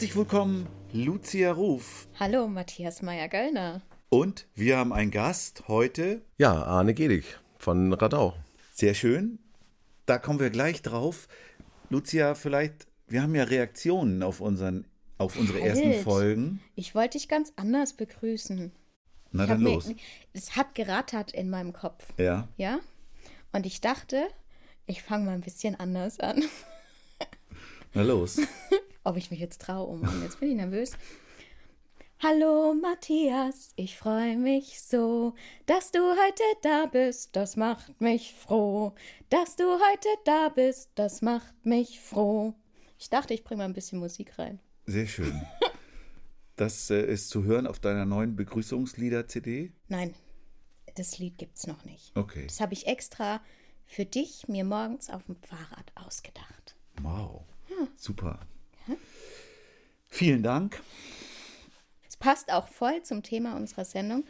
Herzlich 0.00 0.16
willkommen, 0.16 0.66
Lucia 0.94 1.52
Ruf. 1.52 2.08
Hallo, 2.18 2.48
Matthias 2.48 3.02
Meyer-Göllner. 3.02 3.82
Und 4.08 4.46
wir 4.54 4.78
haben 4.78 4.94
einen 4.94 5.10
Gast 5.10 5.64
heute. 5.68 6.22
Ja, 6.38 6.54
Arne 6.62 6.94
Gedig 6.94 7.38
von 7.58 7.92
Radau. 7.92 8.32
Sehr 8.72 8.94
schön. 8.94 9.40
Da 10.06 10.16
kommen 10.16 10.40
wir 10.40 10.48
gleich 10.48 10.80
drauf. 10.80 11.28
Lucia, 11.90 12.34
vielleicht, 12.34 12.86
wir 13.08 13.20
haben 13.20 13.34
ja 13.34 13.44
Reaktionen 13.44 14.22
auf, 14.22 14.40
unseren, 14.40 14.86
auf 15.18 15.36
unsere 15.38 15.60
Halt. 15.60 15.68
ersten 15.76 16.02
Folgen. 16.02 16.62
Ich 16.76 16.94
wollte 16.94 17.18
dich 17.18 17.28
ganz 17.28 17.52
anders 17.56 17.92
begrüßen. 17.92 18.72
Na 19.32 19.42
Ich 19.42 19.48
dann 19.50 19.58
hab 19.58 19.62
mir- 19.62 19.74
los. 19.74 19.92
Es 20.32 20.56
hat 20.56 20.74
gerattert 20.74 21.32
in 21.32 21.50
meinem 21.50 21.74
Kopf. 21.74 22.06
Ja. 22.16 22.48
Ja? 22.56 22.80
Und 23.52 23.66
ich 23.66 23.82
dachte, 23.82 24.28
ich 24.86 25.02
fange 25.02 25.26
mal 25.26 25.32
ein 25.32 25.42
bisschen 25.42 25.78
anders 25.78 26.18
an. 26.20 26.42
Na 27.92 28.00
los. 28.00 28.40
Ob 29.02 29.16
ich 29.16 29.30
mich 29.30 29.40
jetzt 29.40 29.62
traue, 29.62 29.88
oh 29.88 29.96
Mann, 29.96 30.22
jetzt 30.22 30.40
bin 30.40 30.50
ich 30.50 30.56
nervös. 30.56 30.92
Hallo 32.22 32.74
Matthias, 32.74 33.72
ich 33.76 33.96
freue 33.96 34.36
mich 34.36 34.82
so, 34.82 35.34
dass 35.64 35.90
du 35.90 36.00
heute 36.00 36.42
da 36.60 36.84
bist, 36.84 37.34
das 37.34 37.56
macht 37.56 37.98
mich 38.02 38.34
froh. 38.34 38.94
Dass 39.30 39.56
du 39.56 39.64
heute 39.64 40.08
da 40.26 40.50
bist, 40.50 40.90
das 40.96 41.22
macht 41.22 41.64
mich 41.64 41.98
froh. 41.98 42.52
Ich 42.98 43.08
dachte, 43.08 43.32
ich 43.32 43.42
bringe 43.42 43.60
mal 43.60 43.64
ein 43.64 43.72
bisschen 43.72 44.00
Musik 44.00 44.38
rein. 44.38 44.60
Sehr 44.86 45.06
schön. 45.06 45.40
Das 46.56 46.90
äh, 46.90 47.10
ist 47.10 47.30
zu 47.30 47.44
hören 47.44 47.66
auf 47.66 47.80
deiner 47.80 48.04
neuen 48.04 48.36
Begrüßungslieder-CD. 48.36 49.72
Nein, 49.88 50.14
das 50.94 51.18
Lied 51.18 51.38
gibt's 51.38 51.66
noch 51.66 51.86
nicht. 51.86 52.14
Okay. 52.14 52.44
Das 52.46 52.60
habe 52.60 52.74
ich 52.74 52.86
extra 52.86 53.40
für 53.86 54.04
dich 54.04 54.46
mir 54.46 54.64
morgens 54.64 55.08
auf 55.08 55.24
dem 55.24 55.36
Fahrrad 55.36 55.90
ausgedacht. 55.94 56.76
Wow. 57.00 57.44
Super. 57.96 58.40
Vielen 60.10 60.42
Dank. 60.42 60.82
Es 62.08 62.16
passt 62.16 62.52
auch 62.52 62.68
voll 62.68 63.02
zum 63.02 63.22
Thema 63.22 63.56
unserer 63.56 63.84
Sendung. 63.84 64.24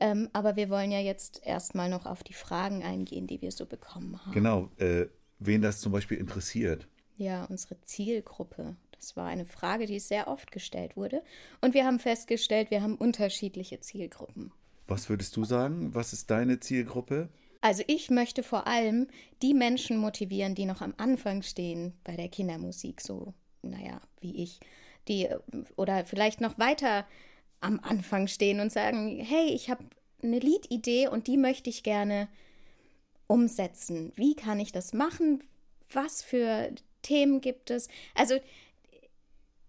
Ähm, 0.00 0.28
aber 0.32 0.56
wir 0.56 0.68
wollen 0.68 0.90
ja 0.90 0.98
jetzt 0.98 1.40
erstmal 1.44 1.88
noch 1.88 2.06
auf 2.06 2.24
die 2.24 2.32
Fragen 2.32 2.82
eingehen, 2.82 3.28
die 3.28 3.40
wir 3.40 3.52
so 3.52 3.66
bekommen 3.66 4.18
haben. 4.24 4.32
Genau. 4.32 4.68
Äh, 4.78 5.06
wen 5.38 5.62
das 5.62 5.80
zum 5.80 5.92
Beispiel 5.92 6.18
interessiert. 6.18 6.88
Ja, 7.16 7.44
unsere 7.44 7.80
Zielgruppe. 7.82 8.74
Das 8.98 9.16
war 9.16 9.26
eine 9.26 9.44
Frage, 9.44 9.86
die 9.86 10.00
sehr 10.00 10.28
oft 10.28 10.50
gestellt 10.50 10.96
wurde. 10.96 11.22
Und 11.60 11.74
wir 11.74 11.84
haben 11.84 12.00
festgestellt, 12.00 12.70
wir 12.70 12.82
haben 12.82 12.96
unterschiedliche 12.96 13.80
Zielgruppen. 13.80 14.52
Was 14.88 15.08
würdest 15.08 15.36
du 15.36 15.44
sagen? 15.44 15.94
Was 15.94 16.12
ist 16.12 16.30
deine 16.30 16.58
Zielgruppe? 16.58 17.28
Also 17.60 17.84
ich 17.86 18.10
möchte 18.10 18.42
vor 18.42 18.66
allem 18.66 19.06
die 19.40 19.54
Menschen 19.54 19.98
motivieren, 19.98 20.56
die 20.56 20.66
noch 20.66 20.80
am 20.80 20.94
Anfang 20.96 21.42
stehen 21.42 21.94
bei 22.02 22.16
der 22.16 22.28
Kindermusik, 22.28 23.00
so, 23.00 23.34
naja, 23.62 24.00
wie 24.20 24.42
ich, 24.42 24.58
die 25.08 25.26
äh, 25.26 25.38
oder 25.76 26.04
vielleicht 26.04 26.40
noch 26.40 26.58
weiter 26.58 27.06
am 27.60 27.80
Anfang 27.80 28.26
stehen 28.26 28.60
und 28.60 28.72
sagen, 28.72 29.20
hey, 29.20 29.48
ich 29.48 29.70
habe 29.70 29.84
eine 30.22 30.38
Liedidee 30.38 31.08
und 31.08 31.26
die 31.26 31.36
möchte 31.36 31.70
ich 31.70 31.82
gerne 31.82 32.28
umsetzen. 33.26 34.12
Wie 34.16 34.34
kann 34.34 34.60
ich 34.60 34.72
das 34.72 34.92
machen? 34.92 35.42
Was 35.90 36.22
für 36.22 36.72
Themen 37.02 37.40
gibt 37.40 37.70
es? 37.70 37.88
Also 38.14 38.36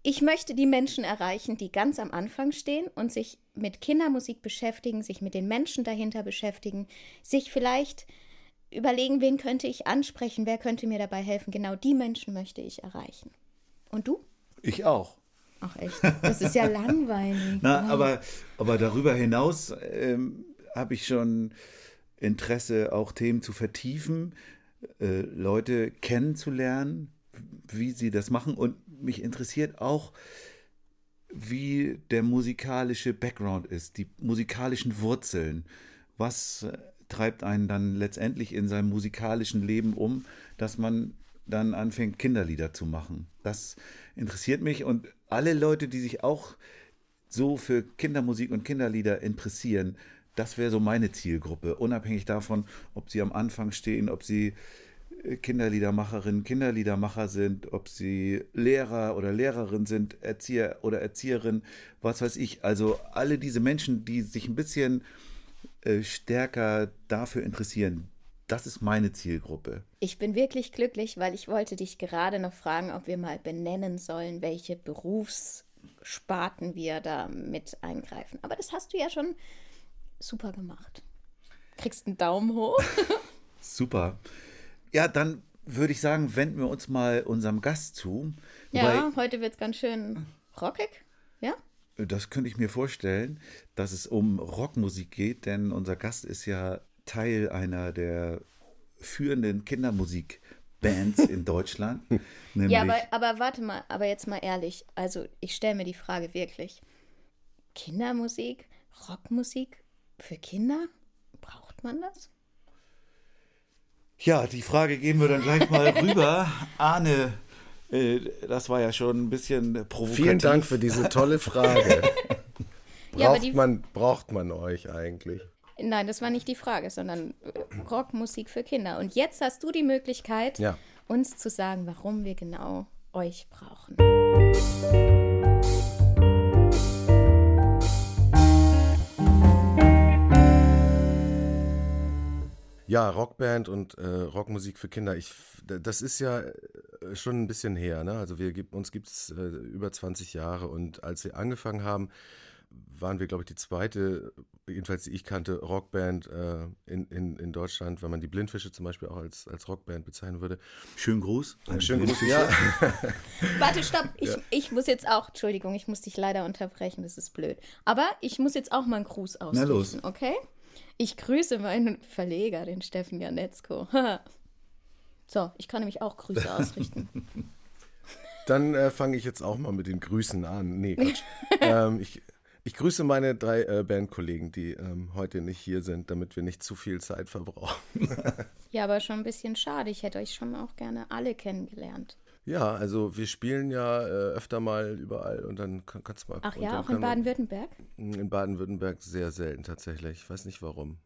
ich 0.02 0.20
möchte 0.20 0.54
die 0.54 0.66
Menschen 0.66 1.02
erreichen, 1.02 1.56
die 1.56 1.72
ganz 1.72 1.98
am 1.98 2.10
Anfang 2.10 2.52
stehen 2.52 2.88
und 2.94 3.12
sich 3.12 3.38
mit 3.54 3.80
Kindermusik 3.80 4.42
beschäftigen, 4.42 5.02
sich 5.02 5.22
mit 5.22 5.34
den 5.34 5.48
Menschen 5.48 5.82
dahinter 5.82 6.22
beschäftigen, 6.22 6.86
sich 7.22 7.50
vielleicht 7.50 8.06
überlegen, 8.70 9.20
wen 9.20 9.38
könnte 9.38 9.66
ich 9.66 9.86
ansprechen, 9.86 10.46
wer 10.46 10.58
könnte 10.58 10.86
mir 10.86 10.98
dabei 10.98 11.22
helfen. 11.22 11.50
Genau 11.50 11.74
die 11.74 11.94
Menschen 11.94 12.34
möchte 12.34 12.60
ich 12.60 12.82
erreichen. 12.82 13.30
Und 13.90 14.08
du? 14.08 14.20
Ich 14.62 14.84
auch. 14.84 15.16
Ach 15.66 15.76
echt, 15.76 15.98
das 16.22 16.40
ist 16.42 16.54
ja 16.54 16.66
langweilig. 16.80 17.58
Na, 17.62 17.86
Oh. 17.86 17.92
aber, 17.92 18.20
aber 18.58 18.76
darüber 18.78 19.14
hinaus 19.14 19.72
ähm, 19.92 20.44
habe 20.74 20.94
ich 20.94 21.06
schon 21.06 21.52
Interesse, 22.18 22.92
auch 22.92 23.12
Themen 23.12 23.40
zu 23.42 23.52
vertiefen, 23.52 24.34
äh, 25.00 25.20
Leute 25.22 25.90
kennenzulernen, 25.90 27.10
wie 27.66 27.92
sie 27.92 28.10
das 28.10 28.30
machen. 28.30 28.54
Und 28.54 28.76
mich 29.02 29.22
interessiert 29.22 29.80
auch, 29.80 30.12
wie 31.32 31.98
der 32.10 32.22
musikalische 32.22 33.12
Background 33.12 33.66
ist, 33.66 33.98
die 33.98 34.08
musikalischen 34.20 35.00
Wurzeln. 35.00 35.64
Was 36.16 36.62
äh, 36.64 36.76
treibt 37.08 37.42
einen 37.42 37.68
dann 37.68 37.96
letztendlich 37.96 38.54
in 38.54 38.68
seinem 38.68 38.88
musikalischen 38.88 39.66
Leben 39.66 39.94
um, 39.94 40.24
dass 40.56 40.78
man 40.78 41.14
dann 41.46 41.74
anfängt, 41.74 42.18
Kinderlieder 42.18 42.72
zu 42.72 42.86
machen. 42.86 43.26
Das 43.42 43.76
interessiert 44.16 44.62
mich 44.62 44.84
und 44.84 45.08
alle 45.28 45.52
Leute, 45.52 45.88
die 45.88 46.00
sich 46.00 46.22
auch 46.22 46.56
so 47.28 47.56
für 47.56 47.82
Kindermusik 47.82 48.50
und 48.50 48.64
Kinderlieder 48.64 49.20
interessieren, 49.20 49.96
das 50.36 50.58
wäre 50.58 50.70
so 50.70 50.80
meine 50.80 51.12
Zielgruppe, 51.12 51.76
unabhängig 51.76 52.24
davon, 52.24 52.64
ob 52.94 53.10
sie 53.10 53.20
am 53.20 53.32
Anfang 53.32 53.72
stehen, 53.72 54.08
ob 54.08 54.22
sie 54.22 54.54
äh, 55.24 55.36
Kinderliedermacherinnen, 55.36 56.44
Kinderliedermacher 56.44 57.28
sind, 57.28 57.72
ob 57.72 57.88
sie 57.88 58.44
Lehrer 58.52 59.16
oder 59.16 59.32
Lehrerin 59.32 59.86
sind, 59.86 60.16
Erzieher 60.22 60.78
oder 60.82 61.00
Erzieherin, 61.00 61.62
was 62.02 62.20
weiß 62.20 62.36
ich. 62.36 62.64
Also 62.64 62.98
alle 63.12 63.38
diese 63.38 63.60
Menschen, 63.60 64.04
die 64.04 64.22
sich 64.22 64.48
ein 64.48 64.56
bisschen 64.56 65.02
äh, 65.82 66.02
stärker 66.02 66.90
dafür 67.08 67.42
interessieren, 67.42 68.08
das 68.46 68.66
ist 68.66 68.82
meine 68.82 69.12
Zielgruppe. 69.12 69.84
Ich 70.00 70.18
bin 70.18 70.34
wirklich 70.34 70.72
glücklich, 70.72 71.16
weil 71.18 71.34
ich 71.34 71.48
wollte 71.48 71.76
dich 71.76 71.98
gerade 71.98 72.38
noch 72.38 72.52
fragen, 72.52 72.90
ob 72.92 73.06
wir 73.06 73.16
mal 73.16 73.38
benennen 73.38 73.98
sollen, 73.98 74.42
welche 74.42 74.76
Berufssparten 74.76 76.74
wir 76.74 77.00
da 77.00 77.28
mit 77.28 77.78
eingreifen. 77.82 78.38
Aber 78.42 78.56
das 78.56 78.72
hast 78.72 78.92
du 78.92 78.98
ja 78.98 79.08
schon 79.08 79.34
super 80.18 80.52
gemacht. 80.52 81.02
Kriegst 81.76 82.06
einen 82.06 82.16
Daumen 82.16 82.54
hoch. 82.54 82.78
Super. 83.60 84.18
Ja, 84.92 85.08
dann 85.08 85.42
würde 85.64 85.92
ich 85.92 86.00
sagen, 86.00 86.36
wenden 86.36 86.58
wir 86.58 86.68
uns 86.68 86.88
mal 86.88 87.22
unserem 87.22 87.60
Gast 87.62 87.96
zu. 87.96 88.32
Ja, 88.70 89.10
heute 89.16 89.40
wird 89.40 89.54
es 89.54 89.58
ganz 89.58 89.76
schön 89.76 90.26
rockig. 90.60 91.04
Ja? 91.40 91.54
Das 91.96 92.30
könnte 92.30 92.48
ich 92.48 92.58
mir 92.58 92.68
vorstellen, 92.68 93.40
dass 93.74 93.92
es 93.92 94.06
um 94.06 94.38
Rockmusik 94.38 95.10
geht, 95.10 95.46
denn 95.46 95.72
unser 95.72 95.96
Gast 95.96 96.24
ist 96.24 96.44
ja 96.44 96.80
Teil 97.06 97.48
einer 97.50 97.92
der 97.92 98.40
führenden 98.96 99.64
Kindermusikbands 99.64 101.18
in 101.20 101.44
Deutschland. 101.44 102.02
Ja, 102.54 102.82
aber, 102.82 102.96
aber 103.10 103.38
warte 103.38 103.62
mal, 103.62 103.84
aber 103.88 104.06
jetzt 104.06 104.26
mal 104.26 104.38
ehrlich. 104.38 104.84
Also, 104.94 105.26
ich 105.40 105.54
stelle 105.54 105.74
mir 105.74 105.84
die 105.84 105.94
Frage 105.94 106.32
wirklich: 106.34 106.80
Kindermusik, 107.74 108.68
Rockmusik 109.08 109.82
für 110.18 110.36
Kinder? 110.36 110.86
Braucht 111.40 111.82
man 111.84 112.00
das? 112.00 112.30
ja, 114.16 114.46
die 114.46 114.62
Frage 114.62 114.96
geben 114.96 115.20
wir 115.20 115.28
dann 115.28 115.42
gleich 115.42 115.68
mal 115.68 115.88
rüber. 116.02 116.50
Arne, 116.78 117.34
äh, 117.90 118.20
das 118.48 118.68
war 118.70 118.80
ja 118.80 118.92
schon 118.92 119.24
ein 119.24 119.28
bisschen 119.30 119.74
provokativ. 119.88 120.16
Vielen 120.24 120.38
Dank 120.38 120.64
für 120.64 120.78
diese 120.78 121.08
tolle 121.08 121.38
Frage. 121.38 122.02
Ja, 123.16 123.26
aber 123.28 123.34
braucht, 123.34 123.44
die- 123.44 123.52
man, 123.52 123.82
braucht 123.92 124.32
man 124.32 124.50
euch 124.50 124.90
eigentlich? 124.90 125.40
Nein, 125.80 126.06
das 126.06 126.22
war 126.22 126.30
nicht 126.30 126.46
die 126.46 126.54
Frage, 126.54 126.90
sondern 126.90 127.34
äh, 127.42 127.80
Rockmusik 127.90 128.48
für 128.48 128.62
Kinder. 128.62 128.98
Und 128.98 129.14
jetzt 129.14 129.40
hast 129.40 129.62
du 129.62 129.72
die 129.72 129.82
Möglichkeit, 129.82 130.58
Ja. 130.58 130.78
uns 131.08 131.36
zu 131.36 131.50
sagen, 131.50 131.86
warum 131.86 132.24
wir 132.24 132.34
genau 132.34 132.86
euch 133.12 133.48
brauchen. 133.50 133.96
Ja, 142.86 143.08
Rockband 143.08 143.68
und 143.68 143.96
äh, 143.98 144.06
Rockmusik 144.06 144.78
für 144.78 144.88
Kinder. 144.88 145.16
Ich, 145.16 145.32
das 145.66 146.02
ist 146.02 146.18
ja 146.20 146.40
äh, 146.40 146.52
schon 147.14 147.42
ein 147.42 147.46
bisschen 147.46 147.76
her. 147.76 148.04
Ne? 148.04 148.12
Also 148.18 148.38
wir 148.38 148.52
uns 148.72 148.92
gibt 148.92 149.06
es 149.08 149.30
äh, 149.30 149.40
über 149.40 149.90
20 149.90 150.34
Jahre 150.34 150.68
und 150.68 151.02
als 151.02 151.24
wir 151.24 151.34
angefangen 151.36 151.82
haben, 151.82 152.10
waren 153.00 153.20
wir, 153.20 153.26
glaube 153.26 153.42
ich, 153.42 153.46
die 153.46 153.54
zweite, 153.54 154.32
jedenfalls 154.68 155.04
die 155.04 155.10
ich 155.10 155.24
kannte, 155.24 155.60
Rockband 155.60 156.26
äh, 156.26 156.66
in, 156.86 157.06
in, 157.08 157.36
in 157.36 157.52
Deutschland, 157.52 158.02
wenn 158.02 158.10
man 158.10 158.20
die 158.20 158.26
Blindfische 158.26 158.72
zum 158.72 158.84
Beispiel 158.84 159.08
auch 159.08 159.16
als, 159.16 159.48
als 159.48 159.68
Rockband 159.68 160.04
bezeichnen 160.04 160.40
würde. 160.40 160.58
Schönen 160.96 161.20
Gruß. 161.20 161.58
Schönen 161.78 162.06
Gruß, 162.06 162.22
ja. 162.26 162.48
Warte, 163.58 163.82
stopp. 163.82 164.08
Ich, 164.16 164.30
ich 164.50 164.72
muss 164.72 164.86
jetzt 164.86 165.08
auch, 165.08 165.28
Entschuldigung, 165.28 165.74
ich 165.74 165.88
muss 165.88 166.02
dich 166.02 166.16
leider 166.16 166.44
unterbrechen, 166.44 167.02
das 167.02 167.18
ist 167.18 167.30
blöd. 167.30 167.58
Aber 167.84 168.06
ich 168.20 168.38
muss 168.38 168.54
jetzt 168.54 168.72
auch 168.72 168.86
mal 168.86 168.96
einen 168.96 169.04
Gruß 169.04 169.36
ausrichten, 169.36 169.68
los. 169.68 169.98
okay? 170.02 170.34
Ich 170.96 171.16
grüße 171.16 171.58
meinen 171.58 172.00
Verleger, 172.02 172.64
den 172.64 172.82
Steffen 172.82 173.20
Janetzko. 173.20 173.88
so, 175.26 175.50
ich 175.58 175.68
kann 175.68 175.80
nämlich 175.80 176.02
auch 176.02 176.16
Grüße 176.16 176.52
ausrichten. 176.54 177.08
Dann 178.46 178.74
äh, 178.74 178.90
fange 178.90 179.16
ich 179.16 179.24
jetzt 179.24 179.42
auch 179.42 179.56
mal 179.56 179.72
mit 179.72 179.86
den 179.86 180.00
Grüßen 180.00 180.44
an. 180.44 180.78
Nee, 180.80 180.96
Quatsch. 180.96 181.22
ähm, 181.60 181.98
ich, 181.98 182.20
ich 182.64 182.74
grüße 182.74 183.04
meine 183.04 183.34
drei 183.34 183.62
äh, 183.62 183.84
Bandkollegen, 183.84 184.50
die 184.50 184.72
ähm, 184.72 185.10
heute 185.14 185.40
nicht 185.42 185.58
hier 185.58 185.82
sind, 185.82 186.10
damit 186.10 186.34
wir 186.34 186.42
nicht 186.42 186.62
zu 186.62 186.74
viel 186.74 187.00
Zeit 187.00 187.28
verbrauchen. 187.28 187.78
ja, 188.70 188.84
aber 188.84 189.00
schon 189.00 189.18
ein 189.18 189.22
bisschen 189.22 189.54
schade. 189.54 189.90
Ich 189.90 190.02
hätte 190.02 190.18
euch 190.18 190.34
schon 190.34 190.54
auch 190.54 190.74
gerne 190.76 191.10
alle 191.10 191.34
kennengelernt. 191.34 192.16
Ja, 192.46 192.74
also 192.74 193.16
wir 193.16 193.26
spielen 193.26 193.70
ja 193.70 194.02
äh, 194.02 194.34
öfter 194.34 194.60
mal 194.60 194.98
überall 194.98 195.44
und 195.44 195.58
dann 195.58 195.86
kann, 195.86 196.02
kannst 196.02 196.28
du 196.28 196.32
mal. 196.32 196.40
Ach 196.42 196.56
ja, 196.56 196.80
auch 196.80 196.90
in 196.90 197.00
Baden-Württemberg? 197.00 197.70
In 197.96 198.28
Baden-Württemberg 198.28 199.02
sehr 199.02 199.30
selten 199.30 199.62
tatsächlich. 199.62 200.18
Ich 200.18 200.30
weiß 200.30 200.44
nicht 200.44 200.60
warum. 200.60 200.98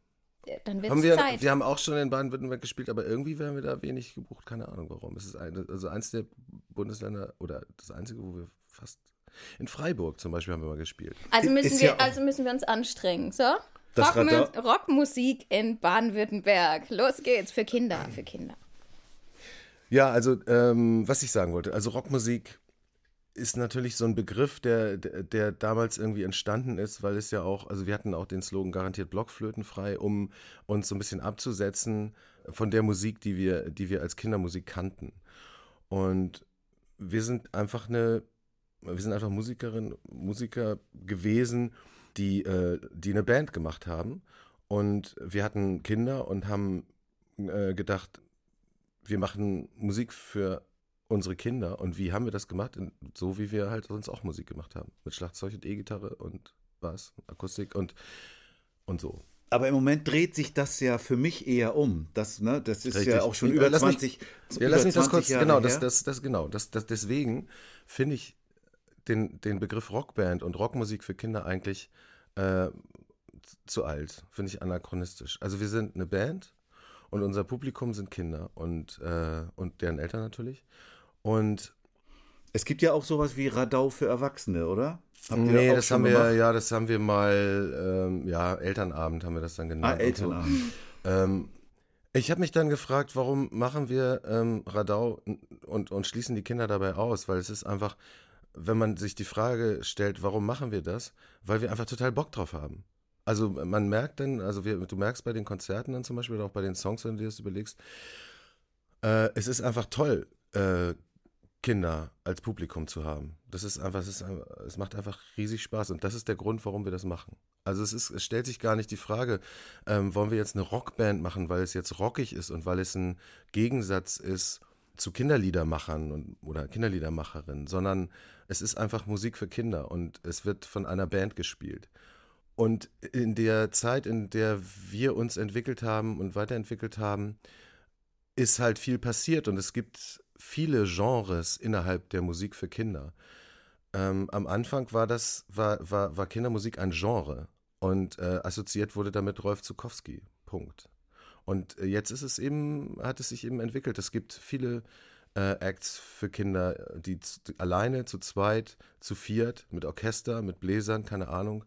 Dann 0.64 0.82
wird 0.82 1.02
wir, 1.02 1.16
Zeit. 1.16 1.42
wir 1.42 1.50
haben 1.50 1.62
auch 1.62 1.78
schon 1.78 1.96
in 1.98 2.10
Baden-Württemberg 2.10 2.60
gespielt, 2.60 2.88
aber 2.88 3.04
irgendwie 3.04 3.38
werden 3.38 3.54
wir 3.54 3.62
da 3.62 3.82
wenig 3.82 4.14
gebucht. 4.14 4.46
Keine 4.46 4.68
Ahnung 4.68 4.88
warum. 4.90 5.16
Es 5.16 5.26
ist 5.26 5.36
ein, 5.36 5.68
also 5.68 5.88
eins 5.88 6.10
der 6.10 6.24
Bundesländer 6.70 7.34
oder 7.38 7.66
das 7.76 7.90
einzige, 7.90 8.22
wo 8.22 8.36
wir 8.36 8.50
fast. 8.66 8.98
In 9.58 9.68
Freiburg 9.68 10.20
zum 10.20 10.32
Beispiel 10.32 10.54
haben 10.54 10.62
wir 10.62 10.68
mal 10.68 10.76
gespielt. 10.76 11.16
also, 11.30 11.50
müssen 11.50 11.66
ist 11.72 11.80
wir, 11.80 11.88
ja 11.88 11.96
also 11.96 12.20
müssen 12.20 12.44
wir 12.44 12.52
uns 12.52 12.64
anstrengen, 12.64 13.32
so? 13.32 13.54
Radar- 13.96 14.56
Rockmusik 14.56 15.46
in 15.48 15.78
Baden-Württemberg. 15.80 16.88
Los 16.90 17.22
geht's 17.22 17.50
für 17.50 17.64
Kinder, 17.64 18.06
für 18.14 18.22
Kinder. 18.22 18.54
Ja, 19.90 20.10
also 20.10 20.36
ähm, 20.46 21.08
was 21.08 21.22
ich 21.22 21.32
sagen 21.32 21.52
wollte, 21.52 21.72
also 21.72 21.90
Rockmusik 21.90 22.58
ist 23.34 23.56
natürlich 23.56 23.96
so 23.96 24.04
ein 24.04 24.14
Begriff, 24.14 24.60
der, 24.60 24.96
der, 24.96 25.22
der 25.22 25.52
damals 25.52 25.96
irgendwie 25.96 26.24
entstanden 26.24 26.76
ist, 26.78 27.02
weil 27.02 27.16
es 27.16 27.30
ja 27.30 27.42
auch, 27.42 27.68
also 27.68 27.86
wir 27.86 27.94
hatten 27.94 28.12
auch 28.12 28.26
den 28.26 28.42
Slogan 28.42 28.72
garantiert 28.72 29.10
blockflötenfrei, 29.10 29.98
um 29.98 30.32
uns 30.66 30.88
so 30.88 30.94
ein 30.94 30.98
bisschen 30.98 31.20
abzusetzen 31.20 32.14
von 32.50 32.70
der 32.70 32.82
Musik, 32.82 33.20
die 33.20 33.36
wir, 33.36 33.70
die 33.70 33.90
wir 33.90 34.02
als 34.02 34.16
Kindermusik 34.16 34.66
kannten. 34.66 35.12
Und 35.88 36.44
wir 36.98 37.22
sind 37.22 37.54
einfach 37.54 37.88
eine, 37.88 38.22
wir 38.82 38.98
sind 39.00 39.12
einfach 39.12 39.28
Musikerinnen, 39.30 39.94
Musiker 40.10 40.78
gewesen, 41.06 41.72
die, 42.16 42.44
äh, 42.44 42.80
die 42.92 43.10
eine 43.12 43.22
Band 43.22 43.52
gemacht 43.52 43.86
haben. 43.86 44.22
Und 44.68 45.14
wir 45.20 45.44
hatten 45.44 45.82
Kinder 45.82 46.28
und 46.28 46.46
haben 46.46 46.84
äh, 47.38 47.74
gedacht, 47.74 48.20
wir 49.04 49.18
machen 49.18 49.68
Musik 49.76 50.12
für 50.12 50.62
unsere 51.08 51.36
Kinder. 51.36 51.80
Und 51.80 51.96
wie 51.96 52.12
haben 52.12 52.24
wir 52.26 52.32
das 52.32 52.48
gemacht? 52.48 52.78
So 53.14 53.38
wie 53.38 53.50
wir 53.50 53.70
halt 53.70 53.86
sonst 53.86 54.08
auch 54.08 54.22
Musik 54.22 54.46
gemacht 54.46 54.74
haben. 54.74 54.92
Mit 55.04 55.14
Schlagzeug 55.14 55.54
und 55.54 55.64
E-Gitarre 55.64 56.14
und 56.16 56.54
Bass, 56.80 57.14
Akustik 57.26 57.74
und, 57.74 57.94
und 58.84 59.00
so. 59.00 59.24
Aber 59.50 59.66
im 59.66 59.74
Moment 59.74 60.06
dreht 60.06 60.34
sich 60.34 60.52
das 60.52 60.78
ja 60.80 60.98
für 60.98 61.16
mich 61.16 61.46
eher 61.48 61.74
um. 61.74 62.08
Das, 62.12 62.40
ne, 62.40 62.60
das 62.60 62.84
ist 62.84 62.96
Richtig. 62.96 63.14
ja 63.14 63.22
auch 63.22 63.34
schon 63.34 63.48
Ja, 63.48 63.54
über 63.54 63.70
lass 63.70 63.82
mich- 63.82 63.98
20, 63.98 64.18
Ja, 64.50 64.56
über 64.66 64.68
lass 64.68 64.84
mich 64.84 64.94
das 64.94 65.04
20 65.06 65.10
kurz, 65.10 65.28
Jahre 65.28 65.44
genau, 65.46 65.60
das, 65.60 65.80
das, 65.80 66.02
das, 66.04 66.20
genau, 66.20 66.48
das, 66.48 66.70
das, 66.70 66.84
deswegen 66.84 67.48
finde 67.86 68.16
ich 68.16 68.36
den, 69.08 69.40
den 69.40 69.58
Begriff 69.60 69.90
Rockband 69.90 70.42
und 70.42 70.58
Rockmusik 70.58 71.02
für 71.04 71.14
Kinder 71.14 71.46
eigentlich 71.46 71.90
äh, 72.36 72.68
zu 73.66 73.84
alt, 73.84 74.24
finde 74.30 74.50
ich 74.52 74.62
anachronistisch. 74.62 75.38
Also 75.40 75.60
wir 75.60 75.68
sind 75.68 75.94
eine 75.94 76.06
Band 76.06 76.54
und 77.10 77.22
unser 77.22 77.44
Publikum 77.44 77.94
sind 77.94 78.10
Kinder 78.10 78.50
und, 78.54 78.98
äh, 79.00 79.42
und 79.56 79.80
deren 79.80 79.98
Eltern 79.98 80.20
natürlich. 80.20 80.64
Und 81.22 81.74
Es 82.52 82.64
gibt 82.64 82.82
ja 82.82 82.92
auch 82.92 83.04
sowas 83.04 83.36
wie 83.36 83.48
Radau 83.48 83.90
für 83.90 84.06
Erwachsene, 84.06 84.66
oder? 84.66 85.00
Habt 85.30 85.40
nee, 85.40 85.70
auch 85.70 85.74
das 85.74 85.90
haben 85.90 86.04
wir, 86.04 86.12
gemacht? 86.12 86.34
ja, 86.36 86.52
das 86.52 86.70
haben 86.72 86.88
wir 86.88 86.98
mal, 86.98 88.06
ähm, 88.08 88.26
ja, 88.28 88.54
Elternabend 88.54 89.24
haben 89.24 89.34
wir 89.34 89.40
das 89.42 89.56
dann 89.56 89.66
Ah, 89.84 89.94
genannt. 89.96 90.00
so. 90.00 90.04
Elternabend. 90.04 90.62
Ähm, 91.04 91.48
ich 92.12 92.30
habe 92.30 92.40
mich 92.40 92.50
dann 92.52 92.68
gefragt, 92.68 93.14
warum 93.16 93.48
machen 93.52 93.88
wir 93.88 94.22
ähm, 94.26 94.62
Radau 94.66 95.20
und, 95.66 95.90
und 95.90 96.06
schließen 96.06 96.34
die 96.34 96.42
Kinder 96.42 96.66
dabei 96.66 96.94
aus? 96.94 97.28
Weil 97.28 97.38
es 97.38 97.50
ist 97.50 97.64
einfach, 97.64 97.96
wenn 98.54 98.78
man 98.78 98.96
sich 98.96 99.14
die 99.14 99.24
Frage 99.24 99.80
stellt, 99.82 100.22
warum 100.22 100.46
machen 100.46 100.70
wir 100.70 100.82
das? 100.82 101.12
Weil 101.42 101.60
wir 101.60 101.70
einfach 101.70 101.86
total 101.86 102.12
Bock 102.12 102.32
drauf 102.32 102.52
haben. 102.52 102.84
Also 103.24 103.50
man 103.50 103.88
merkt 103.88 104.20
dann, 104.20 104.40
also 104.40 104.64
wir, 104.64 104.78
du 104.78 104.96
merkst 104.96 105.22
bei 105.22 105.34
den 105.34 105.44
Konzerten 105.44 105.92
dann 105.92 106.04
zum 106.04 106.16
Beispiel 106.16 106.36
oder 106.36 106.46
auch 106.46 106.50
bei 106.50 106.62
den 106.62 106.74
Songs, 106.74 107.04
wenn 107.04 107.16
du 107.16 107.18
dir 107.18 107.28
das 107.28 107.38
überlegst, 107.38 107.78
äh, 109.02 109.28
es 109.34 109.46
ist 109.46 109.60
einfach 109.60 109.86
toll, 109.86 110.26
äh, 110.52 110.94
Kinder 111.62 112.12
als 112.24 112.40
Publikum 112.40 112.86
zu 112.86 113.04
haben. 113.04 113.36
Das 113.50 113.64
ist 113.64 113.78
einfach, 113.78 114.00
es, 114.00 114.08
ist, 114.08 114.24
es 114.66 114.76
macht 114.76 114.94
einfach 114.94 115.18
riesig 115.36 115.62
Spaß 115.62 115.90
und 115.90 116.04
das 116.04 116.14
ist 116.14 116.28
der 116.28 116.36
Grund, 116.36 116.64
warum 116.64 116.84
wir 116.84 116.92
das 116.92 117.04
machen. 117.04 117.36
Also 117.64 117.82
es, 117.82 117.92
ist, 117.92 118.10
es 118.10 118.24
stellt 118.24 118.46
sich 118.46 118.60
gar 118.60 118.76
nicht 118.76 118.90
die 118.90 118.96
Frage, 118.96 119.40
ähm, 119.86 120.14
wollen 120.14 120.30
wir 120.30 120.38
jetzt 120.38 120.54
eine 120.54 120.64
Rockband 120.64 121.20
machen, 121.20 121.48
weil 121.50 121.62
es 121.62 121.74
jetzt 121.74 121.98
rockig 121.98 122.32
ist 122.32 122.50
und 122.50 122.64
weil 122.64 122.78
es 122.78 122.94
ein 122.94 123.18
Gegensatz 123.52 124.16
ist 124.16 124.60
zu 124.98 125.12
Kinderliedermachern 125.12 126.12
und, 126.12 126.36
oder 126.42 126.68
Kinderliedermacherinnen, 126.68 127.66
sondern 127.66 128.10
es 128.48 128.62
ist 128.62 128.76
einfach 128.76 129.06
Musik 129.06 129.36
für 129.38 129.48
Kinder 129.48 129.90
und 129.90 130.20
es 130.24 130.44
wird 130.44 130.64
von 130.64 130.86
einer 130.86 131.06
Band 131.06 131.36
gespielt. 131.36 131.88
Und 132.56 132.90
in 133.12 133.34
der 133.34 133.70
Zeit, 133.70 134.06
in 134.06 134.30
der 134.30 134.60
wir 134.90 135.16
uns 135.16 135.36
entwickelt 135.36 135.82
haben 135.82 136.18
und 136.18 136.34
weiterentwickelt 136.34 136.98
haben, 136.98 137.38
ist 138.34 138.58
halt 138.58 138.78
viel 138.78 138.98
passiert 138.98 139.48
und 139.48 139.56
es 139.56 139.72
gibt 139.72 140.20
viele 140.36 140.84
Genres 140.84 141.56
innerhalb 141.56 142.10
der 142.10 142.22
Musik 142.22 142.54
für 142.54 142.68
Kinder. 142.68 143.12
Ähm, 143.92 144.28
am 144.30 144.46
Anfang 144.46 144.92
war 144.92 145.06
das, 145.06 145.44
war, 145.48 145.78
war, 145.88 146.16
war 146.16 146.26
Kindermusik 146.26 146.78
ein 146.78 146.90
Genre 146.90 147.48
und 147.78 148.18
äh, 148.18 148.40
assoziiert 148.42 148.96
wurde 148.96 149.12
damit 149.12 149.42
Rolf 149.44 149.62
Zukowski. 149.62 150.22
Punkt. 150.44 150.88
Und 151.48 151.78
äh, 151.78 151.86
jetzt 151.86 152.10
ist 152.10 152.20
es 152.20 152.38
eben, 152.38 152.98
hat 153.02 153.20
es 153.20 153.30
sich 153.30 153.44
eben 153.44 153.60
entwickelt. 153.60 153.96
Es 153.98 154.12
gibt 154.12 154.34
viele 154.34 154.82
äh, 155.34 155.52
Acts 155.60 155.96
für 155.96 156.28
Kinder, 156.28 156.98
die 156.98 157.18
z- 157.20 157.54
alleine, 157.58 158.04
zu 158.04 158.18
zweit, 158.18 158.76
zu 159.00 159.14
viert, 159.14 159.66
mit 159.70 159.86
Orchester, 159.86 160.42
mit 160.42 160.60
Bläsern, 160.60 161.04
keine 161.04 161.28
Ahnung, 161.28 161.64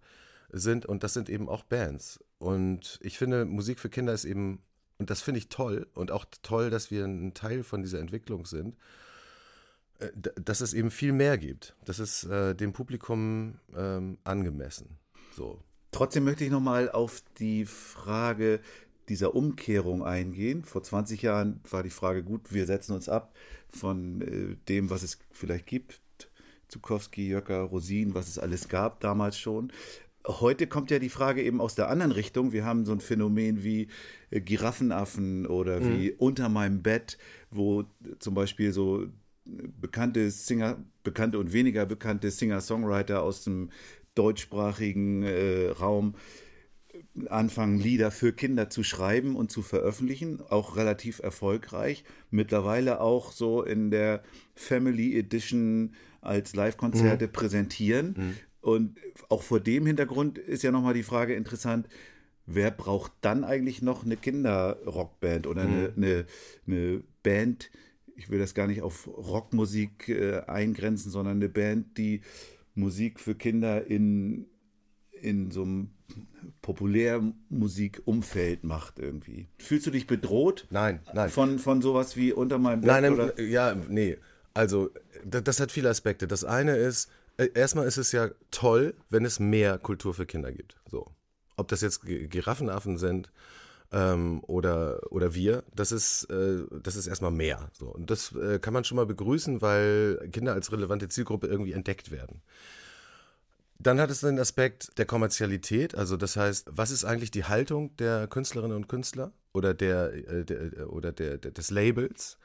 sind. 0.51 0.85
Und 0.85 1.01
das 1.03 1.13
sind 1.15 1.29
eben 1.29 1.49
auch 1.49 1.63
Bands. 1.63 2.19
Und 2.37 2.99
ich 3.01 3.17
finde, 3.17 3.45
Musik 3.45 3.79
für 3.79 3.89
Kinder 3.89 4.13
ist 4.13 4.25
eben, 4.25 4.61
und 4.99 5.09
das 5.09 5.23
finde 5.23 5.39
ich 5.39 5.49
toll, 5.49 5.87
und 5.95 6.11
auch 6.11 6.25
toll, 6.43 6.69
dass 6.69 6.91
wir 6.91 7.03
ein 7.03 7.33
Teil 7.33 7.63
von 7.63 7.81
dieser 7.81 7.99
Entwicklung 7.99 8.45
sind, 8.45 8.77
äh, 9.97 10.11
dass 10.13 10.61
es 10.61 10.75
eben 10.75 10.91
viel 10.91 11.11
mehr 11.11 11.39
gibt. 11.39 11.75
Das 11.85 11.97
ist 11.97 12.25
äh, 12.25 12.53
dem 12.53 12.71
Publikum 12.71 13.57
ähm, 13.75 14.19
angemessen. 14.25 14.99
So. 15.35 15.59
Trotzdem 15.91 16.23
möchte 16.25 16.45
ich 16.45 16.51
nochmal 16.51 16.91
auf 16.91 17.23
die 17.39 17.65
Frage 17.65 18.59
dieser 19.09 19.35
Umkehrung 19.35 20.03
eingehen. 20.03 20.63
Vor 20.63 20.83
20 20.83 21.21
Jahren 21.21 21.59
war 21.69 21.83
die 21.83 21.89
Frage, 21.89 22.23
gut, 22.23 22.53
wir 22.53 22.65
setzen 22.65 22.93
uns 22.93 23.09
ab 23.09 23.33
von 23.69 24.21
äh, 24.21 24.55
dem, 24.67 24.89
was 24.89 25.03
es 25.03 25.19
vielleicht 25.31 25.65
gibt. 25.65 26.01
Zukowski, 26.67 27.27
Jöcker, 27.27 27.61
Rosin, 27.61 28.13
was 28.13 28.29
es 28.29 28.39
alles 28.39 28.69
gab 28.69 29.01
damals 29.01 29.37
schon. 29.37 29.71
Heute 30.25 30.67
kommt 30.67 30.91
ja 30.91 30.99
die 30.99 31.09
Frage 31.09 31.41
eben 31.41 31.59
aus 31.59 31.75
der 31.75 31.89
anderen 31.89 32.11
Richtung. 32.11 32.51
Wir 32.51 32.63
haben 32.63 32.85
so 32.85 32.91
ein 32.91 33.01
Phänomen 33.01 33.63
wie 33.63 33.87
äh, 34.29 34.39
Giraffenaffen 34.39 35.47
oder 35.47 35.81
wie 35.83 36.11
Unter 36.11 36.47
meinem 36.47 36.81
Bett, 36.81 37.17
wo 37.49 37.85
zum 38.19 38.33
Beispiel 38.33 38.71
so 38.71 39.07
bekannte 39.45 40.29
Singer, 40.29 40.77
bekannte 41.03 41.39
und 41.39 41.53
weniger 41.53 41.85
bekannte 41.85 42.29
Singer-Songwriter 42.29 43.23
aus 43.23 43.43
dem 43.43 43.71
deutschsprachigen 44.15 45.23
äh, 45.23 45.69
Raum 45.69 46.15
anfangen, 47.27 47.79
Lieder 47.79 48.11
für 48.11 48.33
Kinder 48.33 48.69
zu 48.69 48.83
schreiben 48.83 49.35
und 49.35 49.51
zu 49.51 49.61
veröffentlichen, 49.61 50.41
auch 50.49 50.75
relativ 50.75 51.19
erfolgreich. 51.19 52.03
Mittlerweile 52.29 53.01
auch 53.01 53.31
so 53.31 53.63
in 53.63 53.91
der 53.91 54.23
Family 54.55 55.17
Edition 55.17 55.93
als 56.21 56.55
Live-Konzerte 56.55 57.27
präsentieren. 57.27 58.35
Und 58.61 58.99
auch 59.29 59.41
vor 59.41 59.59
dem 59.59 59.85
Hintergrund 59.85 60.37
ist 60.37 60.63
ja 60.63 60.71
nochmal 60.71 60.93
die 60.93 61.03
Frage 61.03 61.33
interessant, 61.33 61.87
wer 62.45 62.71
braucht 62.71 63.11
dann 63.21 63.43
eigentlich 63.43 63.81
noch 63.81 64.05
eine 64.05 64.17
Kinderrockband 64.17 65.47
oder 65.47 65.63
eine, 65.63 65.93
eine, 65.95 66.25
eine 66.67 67.03
Band, 67.23 67.71
ich 68.15 68.29
will 68.29 68.39
das 68.39 68.53
gar 68.53 68.67
nicht 68.67 68.81
auf 68.81 69.07
Rockmusik 69.07 70.09
äh, 70.09 70.41
eingrenzen, 70.45 71.11
sondern 71.11 71.37
eine 71.37 71.49
Band, 71.49 71.97
die 71.97 72.21
Musik 72.75 73.19
für 73.19 73.35
Kinder 73.35 73.85
in, 73.87 74.45
in 75.21 75.51
so 75.51 75.63
einem 75.63 75.91
Populärmusikumfeld 76.61 78.63
macht 78.63 78.99
irgendwie. 78.99 79.47
Fühlst 79.57 79.87
du 79.87 79.91
dich 79.91 80.07
bedroht 80.07 80.67
Nein, 80.69 81.01
nein. 81.13 81.29
von, 81.29 81.59
von 81.59 81.81
sowas 81.81 82.15
wie 82.15 82.33
unter 82.33 82.57
meinem 82.57 82.81
Bett? 82.81 82.87
Nein, 82.87 83.03
nein, 83.03 83.13
oder? 83.13 83.41
ja, 83.41 83.75
nee. 83.75 84.17
Also, 84.53 84.89
das, 85.23 85.43
das 85.43 85.59
hat 85.59 85.71
viele 85.71 85.89
Aspekte. 85.89 86.27
Das 86.27 86.43
eine 86.43 86.75
ist, 86.75 87.09
äh, 87.37 87.49
erstmal 87.53 87.87
ist 87.87 87.97
es 87.97 88.11
ja 88.11 88.29
toll, 88.51 88.93
wenn 89.09 89.25
es 89.25 89.39
mehr 89.39 89.77
Kultur 89.77 90.13
für 90.13 90.25
Kinder 90.25 90.51
gibt. 90.51 90.77
So. 90.89 91.11
Ob 91.57 91.67
das 91.67 91.81
jetzt 91.81 92.01
Giraffenaffen 92.03 92.97
sind 92.97 93.31
ähm, 93.91 94.41
oder, 94.43 94.99
oder 95.11 95.33
wir, 95.33 95.63
das 95.75 95.91
ist, 95.91 96.25
äh, 96.25 96.63
das 96.83 96.95
ist 96.95 97.07
erstmal 97.07 97.31
mehr. 97.31 97.69
So. 97.73 97.87
Und 97.87 98.09
das 98.09 98.35
äh, 98.35 98.59
kann 98.59 98.73
man 98.73 98.83
schon 98.83 98.97
mal 98.97 99.05
begrüßen, 99.05 99.61
weil 99.61 100.29
Kinder 100.31 100.53
als 100.53 100.71
relevante 100.71 101.09
Zielgruppe 101.09 101.47
irgendwie 101.47 101.73
entdeckt 101.73 102.11
werden. 102.11 102.41
Dann 103.81 103.99
hat 103.99 104.11
es 104.11 104.19
den 104.21 104.37
Aspekt 104.39 104.97
der 104.97 105.05
Kommerzialität, 105.05 105.95
also 105.95 106.15
das 106.15 106.35
heißt, 106.35 106.67
was 106.71 106.91
ist 106.91 107.03
eigentlich 107.03 107.31
die 107.31 107.45
Haltung 107.45 107.95
der 107.97 108.27
Künstlerinnen 108.27 108.75
und 108.77 108.87
Künstler 108.87 109.31
oder 109.53 109.73
der, 109.73 110.13
äh, 110.13 110.45
der 110.45 110.91
oder 110.91 111.11
der, 111.11 111.37
der 111.37 111.51
des 111.51 111.71
Labels 111.71 112.37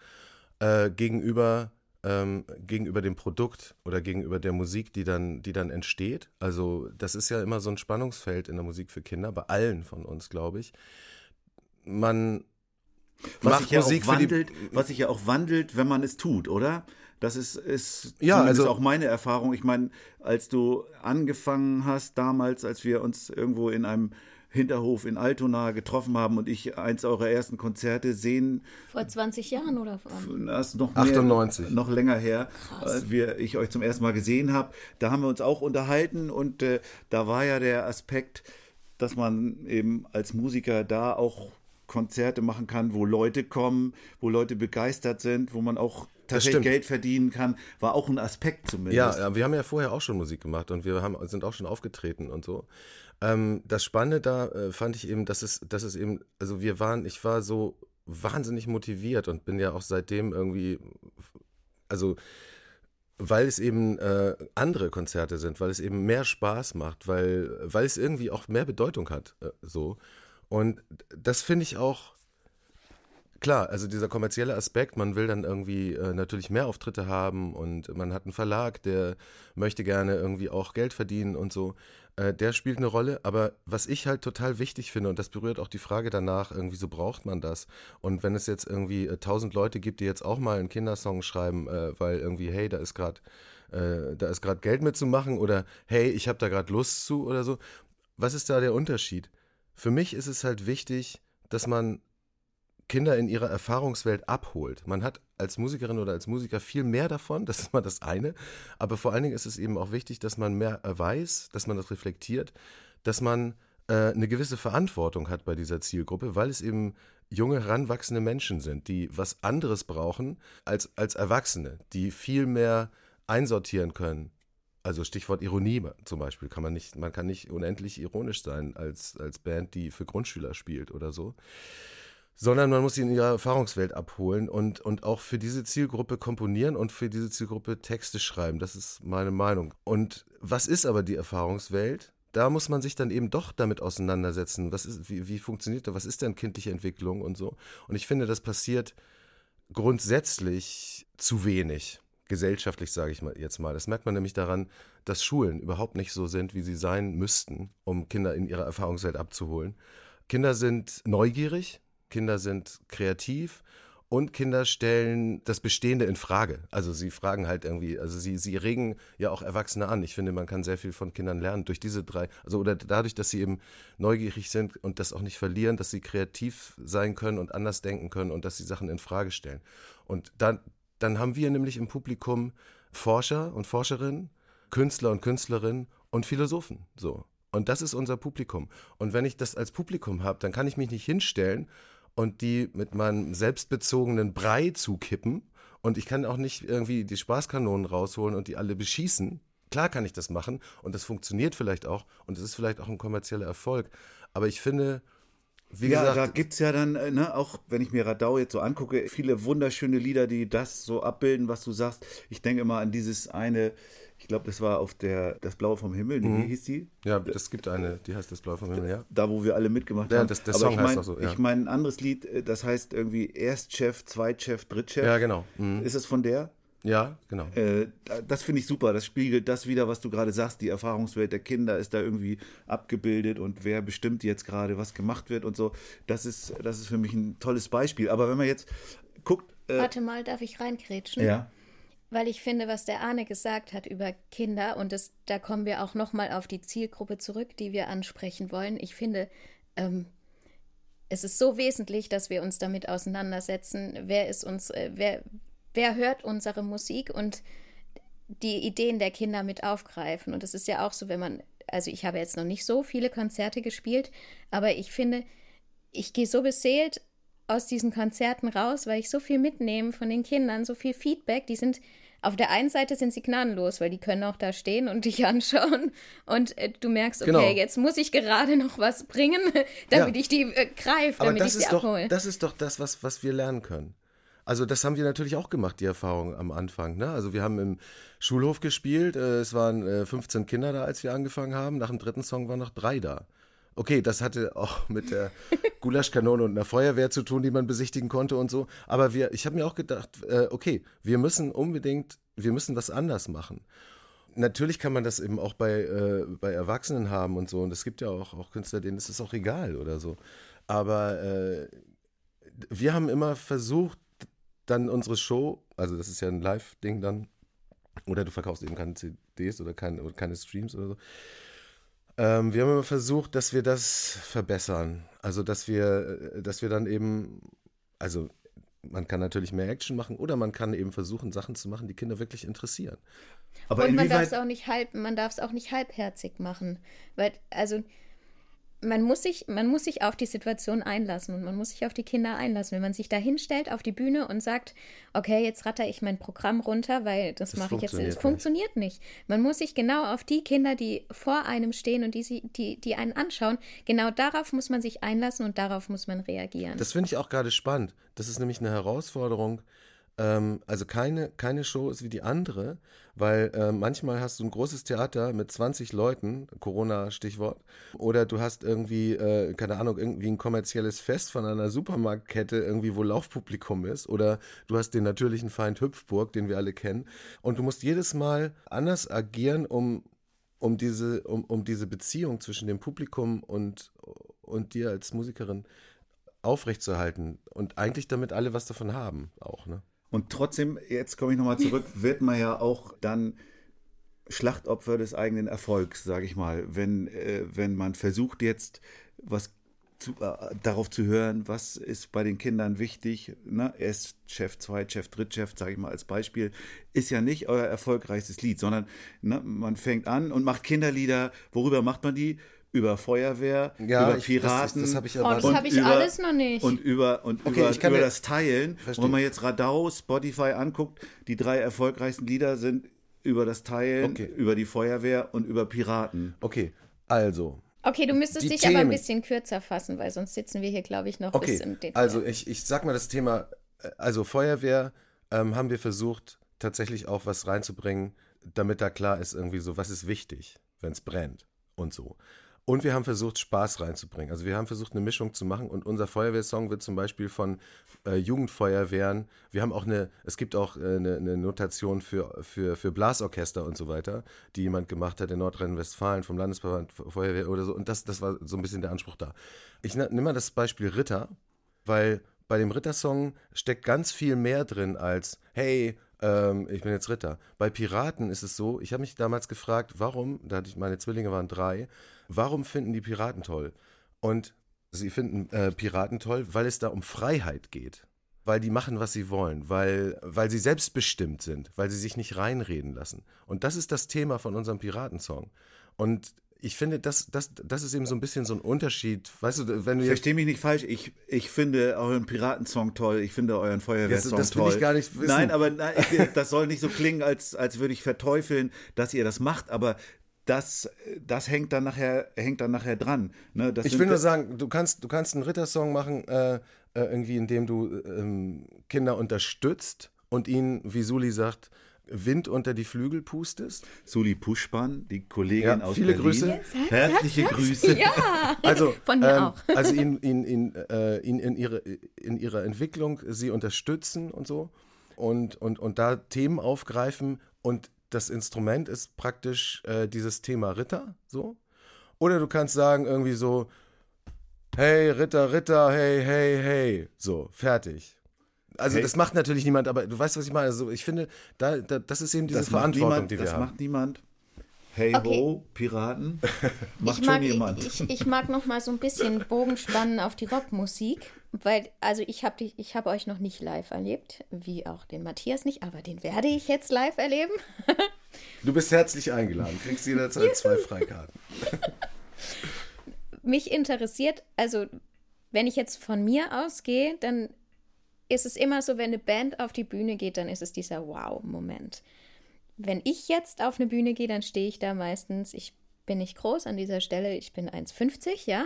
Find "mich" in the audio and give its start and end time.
99.90-100.14, 190.76-190.90, 236.98-237.12, 469.02-469.14, 490.32-490.46, 563.42-563.70